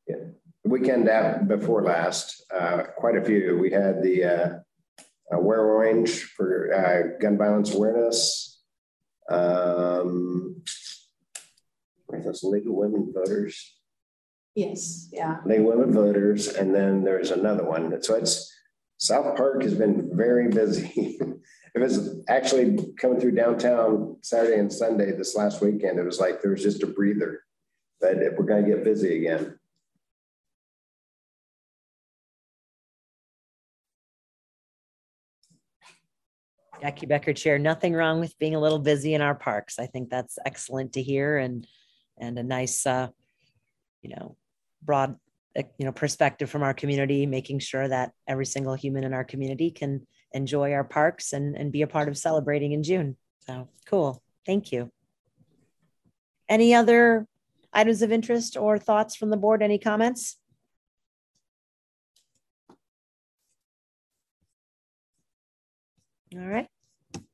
yeah, 0.08 0.18
the 0.64 0.70
weekend 0.70 1.10
before 1.48 1.84
last, 1.84 2.44
uh, 2.54 2.84
quite 2.98 3.16
a 3.16 3.24
few. 3.24 3.58
We 3.58 3.72
had 3.72 4.02
the 4.04 4.24
uh, 4.24 5.40
Wear 5.40 5.62
Orange 5.62 6.24
for 6.24 6.74
uh, 6.74 7.18
gun 7.20 7.38
violence 7.38 7.74
awareness. 7.74 8.62
Um, 9.30 10.53
those 12.34 12.44
League 12.44 12.68
of 12.68 12.74
Women 12.74 13.14
Voters. 13.14 13.76
Yes, 14.56 15.10
yeah. 15.12 15.38
League 15.46 15.60
of 15.60 15.66
Women 15.66 15.94
Voters, 15.94 16.48
and 16.48 16.74
then 16.74 17.04
there's 17.04 17.32
another 17.32 17.64
one. 17.64 18.02
So 18.02 18.16
it's 18.16 18.52
South 18.98 19.36
Park 19.36 19.64
has 19.64 19.74
been 19.74 20.10
very 20.14 20.50
busy. 20.50 21.18
it 21.76 21.80
was 21.80 22.24
actually 22.28 22.94
coming 23.00 23.20
through 23.20 23.36
downtown 23.36 24.18
Saturday 24.22 24.60
and 24.60 24.72
Sunday 24.72 25.12
this 25.12 25.36
last 25.36 25.62
weekend. 25.62 26.00
It 26.00 26.06
was 26.06 26.20
like 26.20 26.42
there 26.42 26.52
was 26.52 26.64
just 26.64 26.84
a 26.84 26.88
breather, 26.88 27.42
but 28.00 28.18
we're 28.38 28.46
going 28.46 28.64
to 28.64 28.70
get 28.70 28.84
busy 28.84 29.18
again. 29.18 29.60
Jackie 36.82 37.06
Becker 37.06 37.32
Chair, 37.32 37.58
nothing 37.58 37.94
wrong 37.94 38.20
with 38.20 38.38
being 38.40 38.56
a 38.56 38.60
little 38.60 38.78
busy 38.78 39.14
in 39.14 39.22
our 39.22 39.36
parks. 39.36 39.80
I 39.80 39.86
think 39.86 40.10
that's 40.10 40.38
excellent 40.46 40.92
to 40.94 41.02
hear 41.02 41.38
and 41.38 41.66
and 42.18 42.38
a 42.38 42.44
nice 42.44 42.86
uh, 42.86 43.08
you 44.02 44.10
know, 44.10 44.36
broad 44.84 45.16
uh, 45.58 45.64
you 45.78 45.86
know 45.86 45.92
perspective 45.92 46.50
from 46.50 46.64
our 46.64 46.74
community, 46.74 47.26
making 47.26 47.60
sure 47.60 47.88
that 47.88 48.12
every 48.28 48.46
single 48.46 48.76
human 48.76 49.04
in 49.04 49.14
our 49.14 49.24
community 49.24 49.72
can 49.72 50.06
enjoy 50.32 50.74
our 50.74 50.84
parks 50.84 51.34
and, 51.34 51.56
and 51.56 51.72
be 51.72 51.82
a 51.82 51.88
part 51.88 52.10
of 52.10 52.18
celebrating 52.18 52.74
in 52.74 52.84
June. 52.84 53.16
So 53.46 53.70
cool. 53.86 54.22
Thank 54.46 54.72
you. 54.72 54.92
Any 56.50 56.74
other 56.74 57.28
items 57.72 58.02
of 58.02 58.12
interest 58.12 58.58
or 58.58 58.78
thoughts 58.78 59.16
from 59.16 59.30
the 59.30 59.38
board? 59.38 59.64
Any 59.64 59.80
comments? 59.80 60.38
All 66.36 66.48
right. 66.48 66.68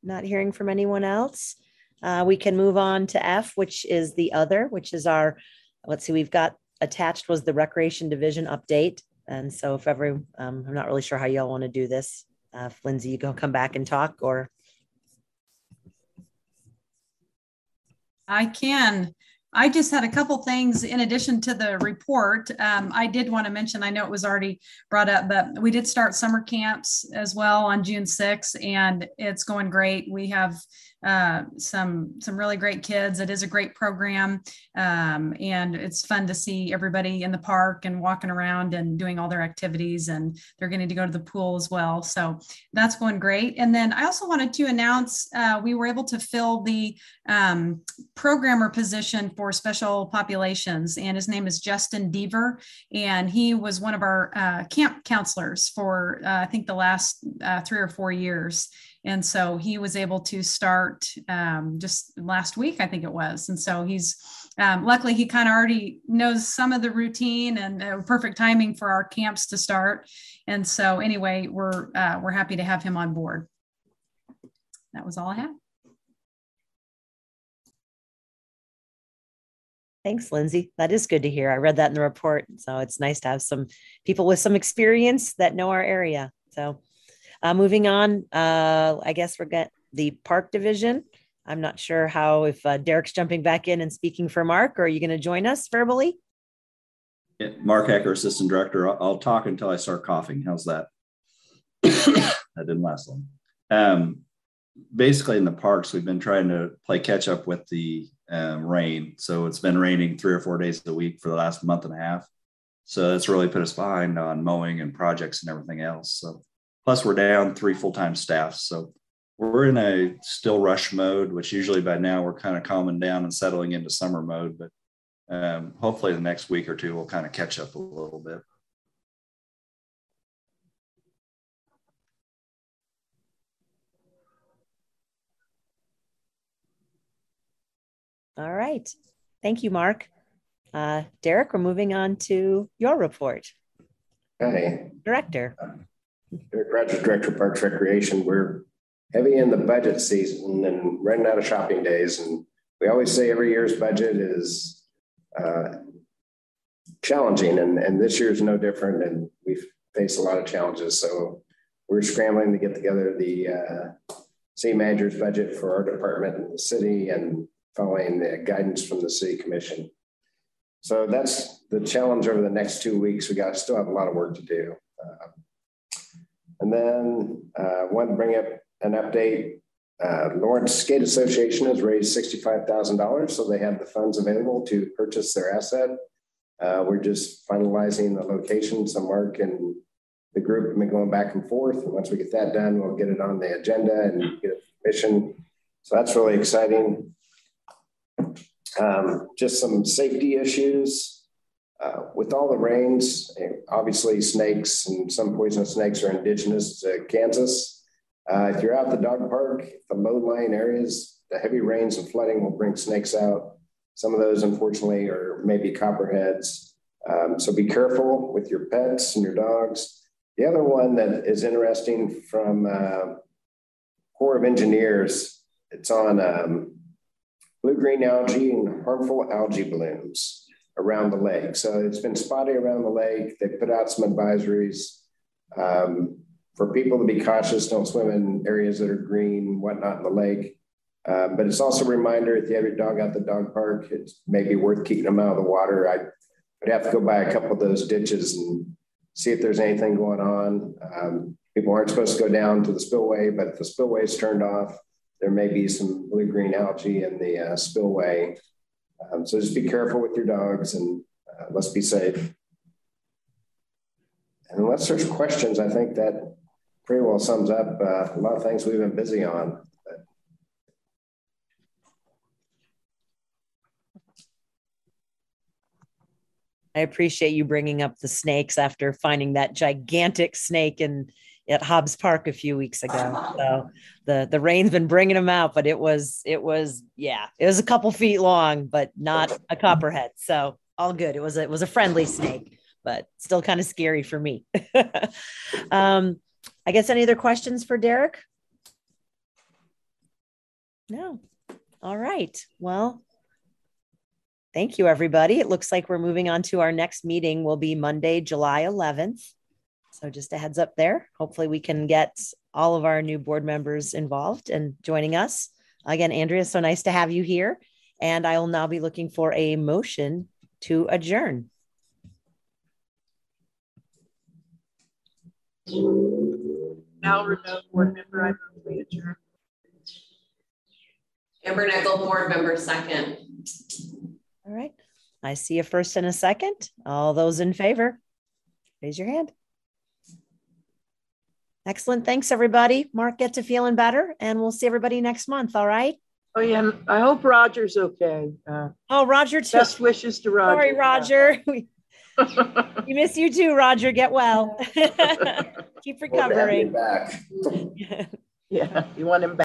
Not 0.04 0.24
hearing 0.24 0.52
from 0.52 0.70
anyone 0.70 1.04
else. 1.04 1.56
Uh, 2.02 2.24
we 2.26 2.38
can 2.38 2.56
move 2.56 2.78
on 2.78 3.08
to 3.08 3.26
F, 3.26 3.54
which 3.56 3.86
is 3.86 4.16
the 4.16 4.34
other, 4.34 4.68
which 4.70 4.94
is 4.94 5.06
our, 5.06 5.38
let's 5.86 6.06
see, 6.06 6.14
we've 6.14 6.32
got 6.32 6.56
attached 6.82 7.28
was 7.28 7.44
the 7.44 7.54
recreation 7.54 8.10
division 8.10 8.46
update. 8.46 9.02
And 9.28 9.54
so 9.54 9.76
if 9.76 9.88
ever, 9.88 10.22
um, 10.38 10.66
I'm 10.68 10.74
not 10.74 10.88
really 10.88 11.02
sure 11.02 11.18
how 11.18 11.26
y'all 11.26 11.50
want 11.50 11.64
to 11.64 11.70
do 11.70 11.88
this. 11.88 12.26
Uh, 12.54 12.70
if 12.72 12.80
Lindsay, 12.84 13.10
you 13.10 13.18
go 13.18 13.34
come 13.34 13.52
back 13.52 13.76
and 13.76 13.86
talk 13.86 14.20
or. 14.22 14.50
I 18.28 18.46
can. 18.46 19.14
I 19.52 19.68
just 19.68 19.90
had 19.90 20.04
a 20.04 20.10
couple 20.10 20.38
things 20.40 20.84
in 20.84 21.00
addition 21.00 21.42
to 21.42 21.56
the 21.56 21.80
report. 21.80 22.52
Um, 22.60 22.92
I 22.94 23.08
did 23.08 23.32
want 23.32 23.48
to 23.48 23.52
mention, 23.52 23.82
I 23.82 23.90
know 23.90 24.04
it 24.04 24.12
was 24.12 24.24
already 24.24 24.60
brought 24.92 25.10
up, 25.10 25.28
but 25.28 25.60
we 25.60 25.72
did 25.72 25.88
start 25.88 26.14
summer 26.14 26.42
camps 26.42 27.10
as 27.16 27.34
well 27.34 27.66
on 27.66 27.84
June 27.84 28.04
6th, 28.04 28.64
and 28.64 29.08
it's 29.18 29.44
going 29.44 29.72
great. 29.72 30.08
We 30.12 30.30
have 30.30 30.56
uh, 31.06 31.44
some 31.58 32.20
some 32.20 32.38
really 32.38 32.58
great 32.58 32.84
kids. 32.84 33.20
It 33.20 33.30
is 33.30 33.44
a 33.44 33.48
great 33.48 33.74
program, 33.74 34.42
um, 34.76 35.34
and 35.40 35.76
it's 35.76 36.06
fun 36.06 36.28
to 36.28 36.34
see 36.34 36.74
everybody 36.74 37.24
in 37.24 37.32
the 37.32 37.38
park 37.38 37.86
and 37.86 38.02
walking 38.02 38.30
around 38.30 38.74
and 38.74 39.00
doing 39.00 39.18
all 39.18 39.30
their 39.30 39.42
activities. 39.42 40.10
And 40.10 40.38
they're 40.58 40.68
getting 40.68 40.90
to 40.90 40.96
go 40.96 41.06
to 41.06 41.12
the 41.12 41.20
pool 41.20 41.56
as 41.56 41.70
well, 41.72 42.02
so 42.02 42.40
that's 42.74 42.98
going 42.98 43.20
great. 43.20 43.56
And 43.58 43.74
then 43.74 43.94
I 43.94 44.06
also 44.06 44.28
wanted 44.28 44.52
to 44.54 44.66
announce 44.66 45.30
uh, 45.36 45.62
we 45.64 45.74
were 45.74 45.88
able 45.88 46.04
to 46.06 46.20
fill 46.20 46.62
the 46.62 46.98
um, 47.28 47.82
programmer 48.16 48.70
position 48.70 49.30
for 49.38 49.52
special 49.54 50.08
populations, 50.08 50.98
and 50.98 51.16
his 51.16 51.30
name 51.30 51.48
is 51.48 51.60
Justin 51.60 52.12
Deaver, 52.12 52.62
and 52.94 53.30
he 53.30 53.54
was 53.54 53.80
one 53.80 53.94
of 53.94 54.02
our 54.02 54.32
uh, 54.36 54.64
camp 54.66 55.06
counselors 55.06 55.70
for 55.70 56.22
uh, 56.26 56.42
I 56.42 56.46
think 56.46 56.68
the 56.68 56.74
last 56.74 57.26
uh, 57.42 57.62
three 57.62 57.80
or 57.80 57.88
four 57.88 58.12
years. 58.12 58.70
And 59.06 59.26
so 59.26 59.58
he 59.58 59.78
was 59.78 59.96
able 59.96 60.20
to 60.22 60.44
start 60.44 61.08
um, 61.30 61.80
just 61.80 62.20
last 62.20 62.58
week, 62.58 62.82
I 62.82 62.88
think 62.88 63.04
it 63.04 63.12
was. 63.12 63.48
And 63.48 63.58
so 63.58 63.86
he's 63.86 64.18
um, 64.58 64.84
luckily 64.84 65.14
he 65.14 65.26
kind 65.26 65.48
of 65.48 65.56
already 65.56 66.02
knows 66.08 66.48
some 66.48 66.74
of 66.74 66.82
the 66.82 66.92
routine 66.92 67.58
and 67.58 67.82
uh, 67.82 68.02
perfect 68.02 68.38
timing 68.38 68.76
for 68.76 68.92
our 68.92 69.06
camps 69.06 69.48
to 69.48 69.58
start. 69.58 70.10
And 70.48 70.68
so 70.68 71.00
anyway, 71.00 71.48
we're 71.48 71.90
uh, 71.96 72.20
we're 72.22 72.32
happy 72.32 72.58
to 72.58 72.64
have 72.64 72.84
him 72.84 72.98
on 72.98 73.14
board. 73.14 73.48
That 74.94 75.06
was 75.06 75.18
all 75.18 75.30
I 75.30 75.36
had. 75.36 75.52
Thanks, 80.04 80.32
Lindsay. 80.32 80.72
That 80.78 80.92
is 80.92 81.08
good 81.08 81.24
to 81.24 81.30
hear. 81.30 81.52
I 81.52 81.58
read 81.58 81.76
that 81.76 81.90
in 81.90 81.94
the 81.94 82.02
report. 82.02 82.46
So 82.58 82.80
it's 82.80 83.00
nice 83.00 83.20
to 83.22 83.28
have 83.28 83.42
some 83.42 83.68
people 84.06 84.26
with 84.26 84.40
some 84.40 84.56
experience 84.56 85.34
that 85.36 85.56
know 85.56 85.70
our 85.70 85.84
area. 85.84 86.32
So 86.52 86.82
uh, 87.42 87.54
moving 87.54 87.88
on, 87.88 88.26
uh, 88.32 88.98
I 89.04 89.14
guess 89.14 89.40
we're 89.40 89.46
get 89.46 89.72
the 89.94 90.12
park 90.24 90.52
division. 90.52 91.04
I'm 91.46 91.62
not 91.62 91.80
sure 91.80 92.08
how 92.08 92.44
if 92.44 92.66
uh, 92.66 92.78
Derek's 92.78 93.12
jumping 93.12 93.42
back 93.42 93.68
in 93.68 93.82
and 93.82 93.92
speaking 93.92 94.30
for 94.30 94.44
Mark, 94.44 94.80
or 94.80 94.84
are 94.84 94.88
you 94.88 95.00
going 95.00 95.10
to 95.10 95.18
join 95.18 95.48
us 95.48 95.68
verbally? 95.68 96.18
Yeah, 97.40 97.52
Mark 97.62 97.88
Hecker, 97.88 98.12
Assistant 98.12 98.50
Director. 98.50 98.90
I'll, 98.90 98.98
I'll, 99.02 99.18
talk 99.18 99.46
until 99.46 99.70
I 99.70 99.78
start 99.78 100.06
coughing. 100.06 100.44
How's 100.46 100.66
that? 100.66 100.88
that 101.82 102.36
didn't 102.58 102.82
last 102.82 103.08
long. 103.08 103.28
Um, 103.72 104.22
basically, 104.94 105.38
in 105.38 105.46
the 105.46 105.52
parks, 105.52 105.94
we've 105.94 106.06
been 106.06 106.20
trying 106.20 106.50
to 106.50 106.72
play 106.86 107.00
catch 107.00 107.28
up 107.28 107.48
with 107.48 107.66
the 107.68 108.08
um, 108.30 108.66
rain. 108.66 109.16
So 109.18 109.46
it's 109.46 109.60
been 109.60 109.78
raining 109.78 110.18
three 110.18 110.34
or 110.34 110.42
four 110.42 110.58
days 110.58 110.86
a 110.86 110.94
week 110.94 111.20
for 111.22 111.30
the 111.30 111.36
last 111.36 111.64
month 111.64 111.86
and 111.86 111.94
a 111.94 111.98
half. 111.98 112.28
So 112.86 113.12
that's 113.12 113.30
really 113.30 113.48
put 113.48 113.62
us 113.62 113.74
behind 113.74 114.20
on 114.20 114.44
mowing 114.44 114.82
and 114.82 114.94
projects 114.94 115.44
and 115.44 115.50
everything 115.50 115.82
else. 115.82 116.12
So 116.12 116.42
Plus, 116.86 117.06
we're 117.06 117.14
down 117.14 117.56
three 117.56 117.74
full 117.74 117.92
time 117.92 118.16
staff. 118.16 118.56
So 118.56 118.94
we're 119.38 119.70
in 119.70 119.78
a 119.78 120.16
still 120.22 120.60
rush 120.60 120.92
mode, 120.92 121.32
which 121.32 121.54
usually 121.54 121.82
by 121.82 121.98
now 121.98 122.22
we're 122.24 122.34
kind 122.34 122.58
of 122.58 122.64
calming 122.64 123.00
down 123.00 123.24
and 123.24 123.34
settling 123.34 123.72
into 123.72 123.90
summer 123.90 124.22
mode. 124.22 124.58
But 124.58 124.70
um, 125.34 125.74
hopefully, 125.80 126.14
the 126.14 126.22
next 126.22 126.50
week 126.50 126.68
or 126.68 126.76
two, 126.76 126.96
we'll 126.96 127.06
kind 127.06 127.26
of 127.26 127.32
catch 127.32 127.60
up 127.60 127.76
a 127.76 127.80
little 127.80 128.20
bit. 128.20 128.40
All 138.40 138.54
right. 138.54 138.90
Thank 139.42 139.64
you, 139.64 139.70
Mark. 139.70 140.10
Uh, 140.74 141.04
Derek, 141.22 141.54
we're 141.54 141.60
moving 141.60 141.94
on 141.94 142.16
to 142.16 142.70
your 142.78 142.98
report. 142.98 143.54
Hey. 144.40 144.92
Director. 145.04 145.58
Rogers, 146.52 147.02
Director 147.02 147.30
of 147.30 147.38
Parks 147.38 147.62
Recreation. 147.64 148.26
We're 148.26 148.64
heavy 149.14 149.36
in 149.36 149.50
the 149.50 149.58
budget 149.58 150.02
season 150.02 150.66
and 150.66 151.04
running 151.04 151.26
out 151.26 151.38
of 151.38 151.46
shopping 151.46 151.84
days. 151.84 152.20
And 152.20 152.46
we 152.80 152.88
always 152.88 153.12
say 153.12 153.32
every 153.32 153.50
year's 153.50 153.76
budget 153.76 154.18
is 154.18 154.84
uh, 155.38 155.70
challenging, 157.02 157.60
and, 157.60 157.78
and 157.80 158.00
this 158.00 158.20
year's 158.20 158.42
no 158.42 158.58
different. 158.58 159.04
And 159.04 159.30
we've 159.46 159.66
faced 159.96 160.20
a 160.20 160.22
lot 160.22 160.38
of 160.38 160.46
challenges. 160.46 161.00
So 161.00 161.42
we're 161.88 162.02
scrambling 162.02 162.52
to 162.52 162.60
get 162.60 162.76
together 162.76 163.16
the 163.18 163.48
uh, 163.48 164.16
city 164.56 164.76
manager's 164.76 165.20
budget 165.20 165.56
for 165.56 165.76
our 165.76 165.92
department 165.92 166.36
in 166.36 166.52
the 166.52 166.60
city 166.60 167.10
and 167.10 167.48
following 167.76 168.20
the 168.20 168.38
guidance 168.46 168.86
from 168.86 169.02
the 169.02 169.10
city 169.10 169.38
commission. 169.38 169.90
So 170.82 171.08
that's 171.08 171.64
the 171.70 171.80
challenge 171.80 172.28
over 172.28 172.42
the 172.42 172.50
next 172.50 172.82
two 172.82 173.00
weeks. 173.00 173.28
We 173.28 173.36
got 173.36 173.58
still 173.58 173.76
have 173.76 173.88
a 173.88 173.92
lot 173.92 174.08
of 174.08 174.16
work 174.16 174.36
to 174.36 174.42
do. 174.42 174.76
Uh, 175.04 175.28
and 176.60 176.72
then 176.72 177.44
uh, 177.58 177.88
want 177.92 178.10
to 178.10 178.16
bring 178.16 178.36
up 178.36 178.46
an 178.82 178.94
update. 178.94 179.60
Uh, 180.04 180.30
Lawrence 180.38 180.74
Skate 180.74 181.02
Association 181.02 181.68
has 181.68 181.82
raised 181.82 182.18
$65,000, 182.18 183.30
so 183.30 183.48
they 183.48 183.60
have 183.60 183.80
the 183.80 183.86
funds 183.86 184.18
available 184.18 184.66
to 184.68 184.90
purchase 184.98 185.34
their 185.34 185.54
asset. 185.54 185.90
Uh, 186.62 186.84
we're 186.88 187.02
just 187.02 187.48
finalizing 187.48 188.16
the 188.16 188.24
location. 188.24 188.88
So 188.88 189.02
Mark 189.02 189.40
and 189.40 189.76
the 190.34 190.42
group 190.42 190.70
have 190.70 190.80
been 190.80 190.90
going 190.90 191.10
back 191.10 191.36
and 191.36 191.48
forth. 191.48 191.84
And 191.84 191.94
once 191.94 192.12
we 192.12 192.18
get 192.18 192.32
that 192.32 192.54
done, 192.54 192.80
we'll 192.80 192.96
get 192.96 193.08
it 193.08 193.22
on 193.22 193.40
the 193.40 193.60
agenda 193.60 194.04
and 194.04 194.42
get 194.42 194.62
permission. 194.82 195.36
So 195.84 195.96
that's 195.96 196.16
really 196.16 196.36
exciting. 196.36 197.16
Um, 198.80 199.30
just 199.38 199.60
some 199.60 199.86
safety 199.86 200.36
issues. 200.36 201.19
Uh, 201.82 202.04
with 202.14 202.34
all 202.34 202.50
the 202.50 202.58
rains, 202.58 203.32
obviously 203.70 204.20
snakes 204.20 204.86
and 204.88 205.12
some 205.12 205.36
poisonous 205.36 205.76
snakes 205.76 206.04
are 206.04 206.12
indigenous 206.12 206.82
to 206.82 207.06
Kansas. 207.08 207.86
Uh, 208.30 208.52
if 208.54 208.62
you're 208.62 208.78
out 208.78 208.92
the 208.92 208.98
dog 208.98 209.30
park, 209.30 209.66
the 209.90 209.96
low-lying 209.96 210.54
areas, 210.54 211.20
the 211.32 211.40
heavy 211.40 211.62
rains 211.62 211.98
and 211.98 212.10
flooding 212.10 212.44
will 212.44 212.58
bring 212.58 212.76
snakes 212.76 213.16
out. 213.16 213.58
Some 213.96 214.14
of 214.14 214.20
those, 214.20 214.44
unfortunately, 214.44 215.08
are 215.08 215.42
maybe 215.46 215.72
copperheads. 215.72 216.76
Um, 217.10 217.40
so 217.40 217.56
be 217.56 217.66
careful 217.66 218.34
with 218.34 218.50
your 218.50 218.66
pets 218.66 219.16
and 219.16 219.24
your 219.24 219.36
dogs. 219.36 220.02
The 220.38 220.46
other 220.46 220.64
one 220.64 220.96
that 220.96 221.26
is 221.26 221.44
interesting 221.44 222.22
from 222.30 222.66
uh, 222.66 223.16
Corps 224.18 224.38
of 224.38 224.44
Engineers, 224.44 225.42
it's 225.72 225.92
on 225.92 226.20
um, 226.20 226.76
blue-green 227.64 228.04
algae 228.04 228.52
and 228.52 228.84
harmful 228.84 229.30
algae 229.32 229.64
blooms 229.64 230.39
around 230.80 231.12
the 231.12 231.18
lake. 231.18 231.56
So 231.56 231.80
it's 231.80 232.00
been 232.00 232.16
spotty 232.16 232.54
around 232.54 232.84
the 232.84 232.90
lake. 232.90 233.38
They 233.40 233.48
put 233.48 233.70
out 233.70 233.92
some 233.92 234.10
advisories 234.10 235.00
um, 235.58 236.20
for 236.56 236.74
people 236.74 236.98
to 237.00 237.06
be 237.06 237.22
cautious, 237.22 237.68
don't 237.68 237.88
swim 237.88 238.12
in 238.12 238.44
areas 238.48 238.80
that 238.80 238.90
are 238.90 238.96
green, 238.96 239.62
whatnot 239.62 239.98
in 239.98 240.04
the 240.04 240.10
lake. 240.10 240.58
Um, 241.08 241.38
but 241.38 241.46
it's 241.46 241.62
also 241.62 241.86
a 241.86 241.88
reminder 241.88 242.36
if 242.36 242.50
you 242.50 242.56
have 242.56 242.66
your 242.66 242.76
dog 242.76 243.00
out 243.00 243.14
the 243.14 243.22
dog 243.22 243.54
park, 243.54 243.88
it's 243.92 244.22
maybe 244.28 244.56
worth 244.56 244.86
keeping 244.86 245.06
them 245.06 245.20
out 245.20 245.38
of 245.38 245.38
the 245.38 245.50
water. 245.50 245.90
I 245.90 245.98
would 245.98 246.72
have 246.72 246.84
to 246.84 246.92
go 246.92 247.00
by 247.00 247.18
a 247.18 247.32
couple 247.32 247.54
of 247.54 247.60
those 247.60 247.88
ditches 247.88 248.36
and 248.36 248.76
see 249.14 249.32
if 249.32 249.42
there's 249.42 249.60
anything 249.60 249.96
going 249.96 250.20
on. 250.20 250.76
Um, 250.94 251.38
people 251.56 251.74
aren't 251.74 251.90
supposed 251.90 252.18
to 252.18 252.24
go 252.24 252.30
down 252.30 252.64
to 252.64 252.74
the 252.74 252.80
spillway, 252.80 253.30
but 253.30 253.48
if 253.48 253.58
the 253.58 253.66
spillway 253.66 254.04
is 254.04 254.18
turned 254.18 254.44
off, 254.44 254.78
there 255.22 255.32
may 255.32 255.48
be 255.48 255.68
some 255.68 256.10
blue 256.10 256.26
green 256.26 256.54
algae 256.54 257.04
in 257.04 257.18
the 257.18 257.40
uh, 257.40 257.56
spillway. 257.56 258.38
Um, 259.02 259.26
so 259.26 259.40
just 259.40 259.56
be 259.56 259.68
careful 259.68 260.02
with 260.02 260.16
your 260.16 260.26
dogs 260.26 260.74
and 260.74 261.02
uh, 261.40 261.46
let's 261.52 261.70
be 261.70 261.82
safe. 261.82 262.34
And 264.50 264.60
unless 264.60 264.88
there's 264.88 265.06
questions, 265.06 265.60
I 265.60 265.70
think 265.70 265.96
that 265.96 266.36
pretty 266.86 267.04
well 267.04 267.20
sums 267.20 267.50
up 267.50 267.80
uh, 267.82 268.14
a 268.16 268.20
lot 268.20 268.36
of 268.36 268.44
things 268.44 268.66
we've 268.66 268.80
been 268.80 268.96
busy 268.96 269.24
on. 269.24 269.62
I 276.76 276.82
appreciate 276.82 277.34
you 277.34 277.46
bringing 277.46 277.82
up 277.82 278.00
the 278.00 278.08
snakes 278.08 278.58
after 278.58 278.94
finding 278.94 279.34
that 279.34 279.54
gigantic 279.54 280.36
snake 280.36 280.82
in 280.82 281.12
at 281.50 281.64
Hobbs 281.64 281.96
Park 281.96 282.28
a 282.28 282.34
few 282.34 282.58
weeks 282.58 282.84
ago. 282.84 283.26
So 283.40 283.70
the 284.06 284.28
the 284.30 284.40
rain's 284.40 284.70
been 284.70 284.88
bringing 284.88 285.16
them 285.16 285.30
out, 285.30 285.54
but 285.54 285.66
it 285.66 285.80
was 285.80 286.22
it 286.26 286.42
was 286.42 286.84
yeah, 286.96 287.28
it 287.40 287.46
was 287.46 287.60
a 287.60 287.64
couple 287.64 287.92
feet 287.92 288.20
long, 288.20 288.66
but 288.68 288.92
not 288.98 289.38
a 289.50 289.56
copperhead. 289.56 290.12
So 290.18 290.58
all 290.78 290.94
good. 290.94 291.16
It 291.16 291.22
was 291.22 291.38
a, 291.38 291.44
it 291.44 291.50
was 291.50 291.62
a 291.62 291.68
friendly 291.68 292.06
snake, 292.06 292.58
but 292.84 293.08
still 293.18 293.42
kind 293.42 293.60
of 293.60 293.66
scary 293.66 294.04
for 294.04 294.20
me. 294.20 294.46
um, 295.72 296.20
I 296.66 296.72
guess 296.72 296.90
any 296.90 297.04
other 297.04 297.16
questions 297.16 297.64
for 297.64 297.78
Derek? 297.78 298.20
No. 300.90 301.20
All 301.82 301.98
right. 301.98 302.38
Well, 302.60 303.04
thank 304.54 304.78
you, 304.78 304.88
everybody. 304.88 305.40
It 305.40 305.48
looks 305.48 305.72
like 305.72 305.88
we're 305.88 306.00
moving 306.00 306.30
on 306.30 306.42
to 306.44 306.62
our 306.62 306.72
next 306.72 307.06
meeting. 307.06 307.44
Will 307.44 307.58
be 307.58 307.76
Monday, 307.76 308.22
July 308.22 308.64
11th. 308.64 309.22
So 310.02 310.10
just 310.10 310.32
a 310.32 310.38
heads 310.38 310.58
up 310.58 310.78
there. 310.78 311.10
Hopefully 311.18 311.48
we 311.48 311.60
can 311.60 311.86
get 311.86 312.18
all 312.54 312.78
of 312.78 312.86
our 312.86 313.02
new 313.02 313.20
board 313.20 313.44
members 313.44 313.94
involved 313.94 314.50
and 314.50 314.76
joining 314.82 315.14
us. 315.14 315.50
Again, 315.86 316.14
Andrea, 316.14 316.46
so 316.46 316.62
nice 316.62 316.84
to 316.84 316.92
have 316.92 317.12
you 317.12 317.22
here. 317.22 317.60
And 318.00 318.26
I 318.26 318.40
will 318.40 318.48
now 318.48 318.68
be 318.68 318.80
looking 318.80 319.10
for 319.10 319.34
a 319.34 319.58
motion 319.58 320.30
to 320.62 320.88
adjourn. 320.90 321.50
Val 325.68 327.26
Renault, 327.26 327.62
board 327.74 327.94
member, 327.94 328.26
I 328.26 328.30
move 328.30 328.66
we 328.66 328.80
adjourn. 328.80 329.18
Amber 331.44 331.68
Nickel, 331.68 331.98
board 331.98 332.30
member, 332.30 332.56
second. 332.56 333.18
All 334.48 334.54
right. 334.54 334.74
I 335.22 335.34
see 335.34 335.60
a 335.60 335.64
first 335.64 335.98
and 335.98 336.08
a 336.08 336.14
second. 336.14 336.70
All 336.86 337.14
those 337.14 337.42
in 337.42 337.52
favor, 337.52 338.00
raise 338.82 338.98
your 338.98 339.10
hand. 339.10 339.34
Excellent. 341.66 342.06
Thanks, 342.06 342.32
everybody. 342.32 342.90
Mark, 342.94 343.18
get 343.18 343.34
to 343.34 343.44
feeling 343.44 343.76
better, 343.76 344.16
and 344.20 344.40
we'll 344.40 344.52
see 344.52 344.66
everybody 344.66 345.02
next 345.02 345.28
month. 345.28 345.56
All 345.56 345.68
right. 345.68 345.96
Oh 346.36 346.42
yeah, 346.42 346.72
I 346.88 347.00
hope 347.00 347.24
Roger's 347.24 347.76
okay. 347.76 348.32
Uh, 348.50 348.70
oh, 348.90 349.06
Roger 349.06 349.42
too. 349.42 349.58
Best 349.58 349.80
wishes 349.80 350.20
to 350.22 350.32
Roger. 350.32 350.56
Sorry, 350.56 350.76
Roger. 350.76 351.44
we 351.48 352.94
miss 352.94 353.18
you 353.18 353.34
too, 353.34 353.56
Roger. 353.56 353.92
Get 353.92 354.12
well. 354.12 354.58
Keep 355.84 356.02
recovering. 356.02 356.72
back. 356.72 357.24
yeah, 358.50 358.86
you 358.96 359.06
want 359.06 359.24
him 359.24 359.32
back. 359.32 359.38